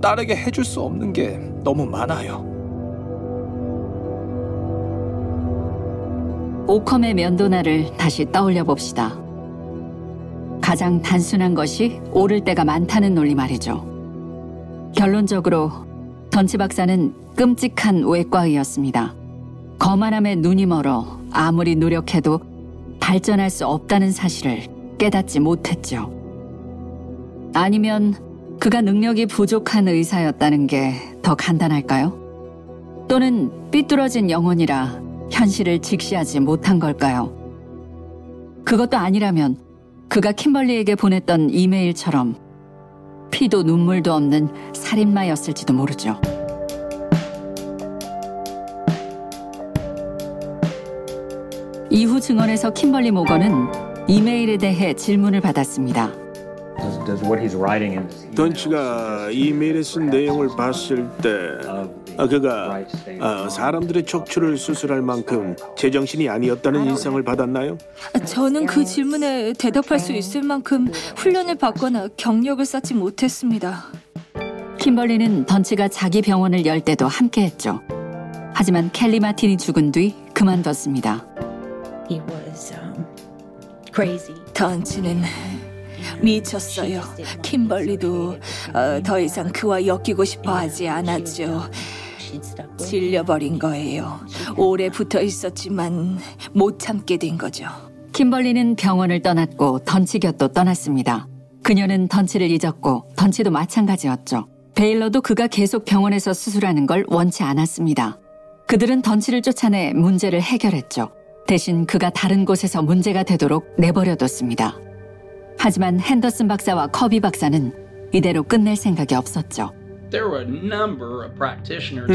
딸에게 0.00 0.36
해줄 0.36 0.64
수 0.64 0.80
없는 0.80 1.12
게 1.12 1.38
너무 1.62 1.86
많아요. 1.86 2.44
오컴의 6.68 7.14
면도날을 7.14 7.96
다시 7.96 8.24
떠올려 8.32 8.64
봅시다. 8.64 9.16
가장 10.66 11.00
단순한 11.00 11.54
것이 11.54 12.00
옳을 12.10 12.40
때가 12.40 12.64
많다는 12.64 13.14
논리 13.14 13.36
말이죠. 13.36 14.90
결론적으로 14.96 15.70
던치 16.32 16.56
박사는 16.56 17.14
끔찍한 17.36 18.04
외과의였습니다. 18.04 19.14
거만함에 19.78 20.34
눈이 20.34 20.66
멀어 20.66 21.20
아무리 21.30 21.76
노력해도 21.76 22.40
발전할 22.98 23.48
수 23.48 23.64
없다는 23.64 24.10
사실을 24.10 24.66
깨닫지 24.98 25.38
못했죠. 25.38 26.12
아니면 27.54 28.14
그가 28.58 28.80
능력이 28.80 29.26
부족한 29.26 29.86
의사였다는 29.86 30.66
게 30.66 30.94
더 31.22 31.36
간단할까요? 31.36 33.06
또는 33.08 33.52
삐뚤어진 33.70 34.32
영혼이라 34.32 35.00
현실을 35.30 35.78
직시하지 35.78 36.40
못한 36.40 36.80
걸까요? 36.80 37.32
그것도 38.64 38.96
아니라면 38.96 39.64
그가 40.08 40.32
킴벌리에게 40.32 40.94
보냈던 40.94 41.50
이메일처럼 41.50 42.36
피도 43.30 43.64
눈물도 43.64 44.12
없는 44.12 44.48
살인마였을지도 44.72 45.74
모르죠. 45.74 46.20
이후 51.90 52.20
증언에서 52.20 52.72
킴벌리 52.72 53.10
모건은 53.10 53.66
이메일에 54.08 54.56
대해 54.56 54.94
질문을 54.94 55.40
받았습니다. 55.40 56.12
던치가 58.34 59.30
이메일에 59.30 59.82
쓴 59.82 60.06
내용을 60.06 60.48
봤을 60.56 61.08
때 61.22 61.30
아, 61.68 61.88
그가 62.16 62.82
아, 63.20 63.48
사람들의 63.48 64.06
척추를 64.06 64.56
수술할 64.56 65.02
만큼 65.02 65.56
제정신이 65.76 66.28
아니었다는 66.28 66.86
인상을 66.86 67.22
받았나요? 67.22 67.76
저는 68.24 68.66
그 68.66 68.84
질문에 68.84 69.52
대답할 69.54 69.98
수 69.98 70.12
있을 70.12 70.42
만큼 70.42 70.88
훈련을 71.16 71.56
받거나 71.56 72.08
경력을 72.16 72.64
쌓지 72.64 72.94
못했습니다. 72.94 73.84
킴벌리는 74.78 75.46
던치가 75.46 75.88
자기 75.88 76.22
병원을 76.22 76.64
열 76.64 76.80
때도 76.80 77.06
함께했죠. 77.06 77.82
하지만 78.54 78.90
켈리 78.92 79.20
마틴이 79.20 79.58
죽은 79.58 79.92
뒤 79.92 80.14
그만뒀습니다. 80.32 81.26
Um. 82.08 82.22
던치는 84.54 85.22
미쳤어요. 86.20 87.02
킴벌리도 87.42 88.36
어, 88.74 89.02
더 89.02 89.18
이상 89.18 89.50
그와 89.52 89.84
엮이고 89.86 90.24
싶어 90.24 90.54
하지 90.54 90.88
않았죠. 90.88 91.70
질려버린 92.78 93.58
거예요. 93.58 94.20
오래 94.56 94.88
붙어 94.88 95.20
있었지만 95.20 96.18
못 96.52 96.78
참게 96.78 97.16
된 97.16 97.38
거죠. 97.38 97.66
킴벌리는 98.12 98.76
병원을 98.76 99.22
떠났고 99.22 99.80
던치 99.80 100.18
곁도 100.18 100.48
떠났습니다. 100.48 101.28
그녀는 101.62 102.08
던치를 102.08 102.50
잊었고 102.50 103.10
던치도 103.16 103.50
마찬가지였죠. 103.50 104.46
베일러도 104.74 105.20
그가 105.20 105.46
계속 105.46 105.84
병원에서 105.84 106.32
수술하는 106.32 106.86
걸 106.86 107.04
원치 107.08 107.42
않았습니다. 107.42 108.18
그들은 108.66 109.02
던치를 109.02 109.42
쫓아내 109.42 109.92
문제를 109.94 110.40
해결했죠. 110.42 111.10
대신 111.46 111.86
그가 111.86 112.10
다른 112.10 112.44
곳에서 112.44 112.82
문제가 112.82 113.22
되도록 113.22 113.74
내버려뒀습니다. 113.78 114.76
하지만 115.58 116.00
핸더슨 116.00 116.48
박사와 116.48 116.88
커비 116.88 117.20
박사는 117.20 117.72
이대로 118.12 118.42
끝낼 118.42 118.76
생각이 118.76 119.14
없었죠. 119.14 119.72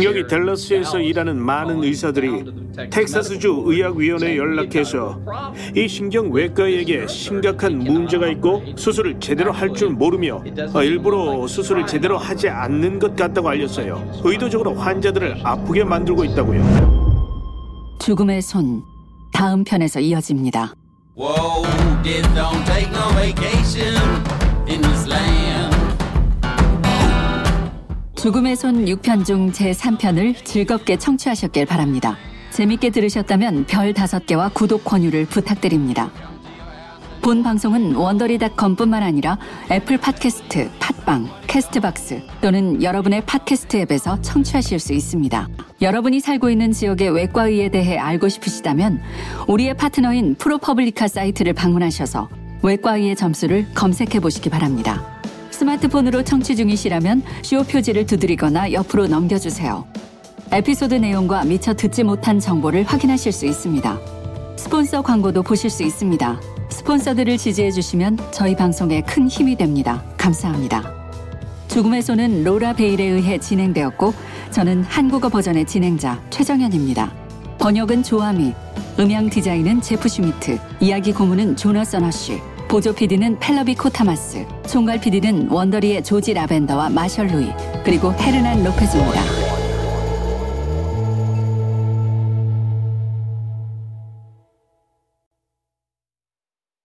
여기 0.03 0.27
댈러스에서 0.27 0.99
일하는 0.99 1.37
많은 1.37 1.83
의사들이 1.83 2.45
텍사스주 2.89 3.63
의학위원회에 3.65 4.37
연락해서 4.37 5.19
이 5.75 5.87
신경외과에게 5.87 7.07
심각한 7.07 7.79
문제가 7.79 8.27
있고 8.29 8.63
수술을 8.75 9.19
제대로 9.19 9.51
할 9.51 9.71
줄 9.71 9.89
모르며 9.89 10.43
일부러 10.83 11.47
수술을 11.47 11.87
제대로 11.87 12.17
하지 12.17 12.49
않는 12.49 12.99
것 12.99 13.15
같다고 13.15 13.47
알렸어요. 13.49 14.21
의도적으로 14.23 14.73
환자들을 14.75 15.39
아프게 15.43 15.83
만들고 15.85 16.25
있다고요. 16.25 17.97
죽음의 17.99 18.41
손 18.41 18.83
다음 19.33 19.63
편에서 19.63 19.99
이어집니다. 20.01 20.73
Whoa, 21.17 21.63
죽음의 28.21 28.55
손 28.55 28.85
6편 28.85 29.25
중 29.25 29.51
제3편을 29.51 30.45
즐겁게 30.45 30.95
청취하셨길 30.95 31.65
바랍니다. 31.65 32.17
재밌게 32.51 32.91
들으셨다면 32.91 33.65
별 33.65 33.93
5개와 33.93 34.53
구독 34.53 34.85
권유를 34.85 35.25
부탁드립니다. 35.25 36.11
본 37.23 37.41
방송은 37.41 37.95
원더리닷컴뿐만 37.95 39.01
아니라 39.01 39.39
애플 39.71 39.97
팟캐스트, 39.97 40.69
팟빵, 40.77 41.29
캐스트박스 41.47 42.21
또는 42.41 42.83
여러분의 42.83 43.25
팟캐스트 43.25 43.77
앱에서 43.77 44.21
청취하실 44.21 44.77
수 44.77 44.93
있습니다. 44.93 45.47
여러분이 45.81 46.19
살고 46.19 46.51
있는 46.51 46.71
지역의 46.73 47.09
외과의에 47.09 47.69
대해 47.69 47.97
알고 47.97 48.29
싶으시다면 48.29 49.01
우리의 49.47 49.75
파트너인 49.75 50.35
프로퍼블리카 50.35 51.07
사이트를 51.07 51.53
방문하셔서 51.53 52.29
외과의의 52.61 53.15
점수를 53.15 53.65
검색해 53.73 54.19
보시기 54.19 54.51
바랍니다. 54.51 55.20
스마트폰으로 55.61 56.23
청취 56.23 56.55
중이시라면 56.55 57.21
쇼 57.43 57.63
표지를 57.63 58.07
두드리거나 58.07 58.71
옆으로 58.71 59.07
넘겨주세요. 59.07 59.85
에피소드 60.51 60.95
내용과 60.95 61.43
미처 61.45 61.73
듣지 61.75 62.03
못한 62.03 62.39
정보를 62.39 62.83
확인하실 62.83 63.31
수 63.31 63.45
있습니다. 63.45 63.99
스폰서 64.57 65.03
광고도 65.03 65.43
보실 65.43 65.69
수 65.69 65.83
있습니다. 65.83 66.39
스폰서들을 66.69 67.37
지지해 67.37 67.69
주시면 67.69 68.17
저희 68.31 68.55
방송에 68.55 69.01
큰 69.01 69.27
힘이 69.27 69.55
됩니다. 69.55 70.03
감사합니다. 70.17 70.83
죽음의 71.67 72.01
손은 72.01 72.43
로라 72.43 72.73
베일에 72.73 73.03
의해 73.03 73.37
진행되었고 73.37 74.13
저는 74.49 74.83
한국어 74.83 75.29
버전의 75.29 75.65
진행자 75.65 76.21
최정현입니다. 76.31 77.13
번역은 77.59 78.01
조아미, 78.01 78.53
음향 78.99 79.29
디자인은 79.29 79.81
제프 79.81 80.09
슈미트, 80.09 80.57
이야기 80.79 81.13
고문은 81.13 81.55
조나선 81.55 82.03
허쉬, 82.03 82.41
보조 82.71 82.93
PD는 82.93 83.37
펠러비 83.39 83.75
코타마스, 83.75 84.45
총괄 84.65 84.97
PD는 85.01 85.49
원더리의 85.49 86.05
조지 86.05 86.33
라벤더와 86.33 86.87
마셜 86.87 87.27
루이, 87.27 87.51
그리고 87.83 88.13
헤르난 88.13 88.63
로페즈입니다. 88.63 89.60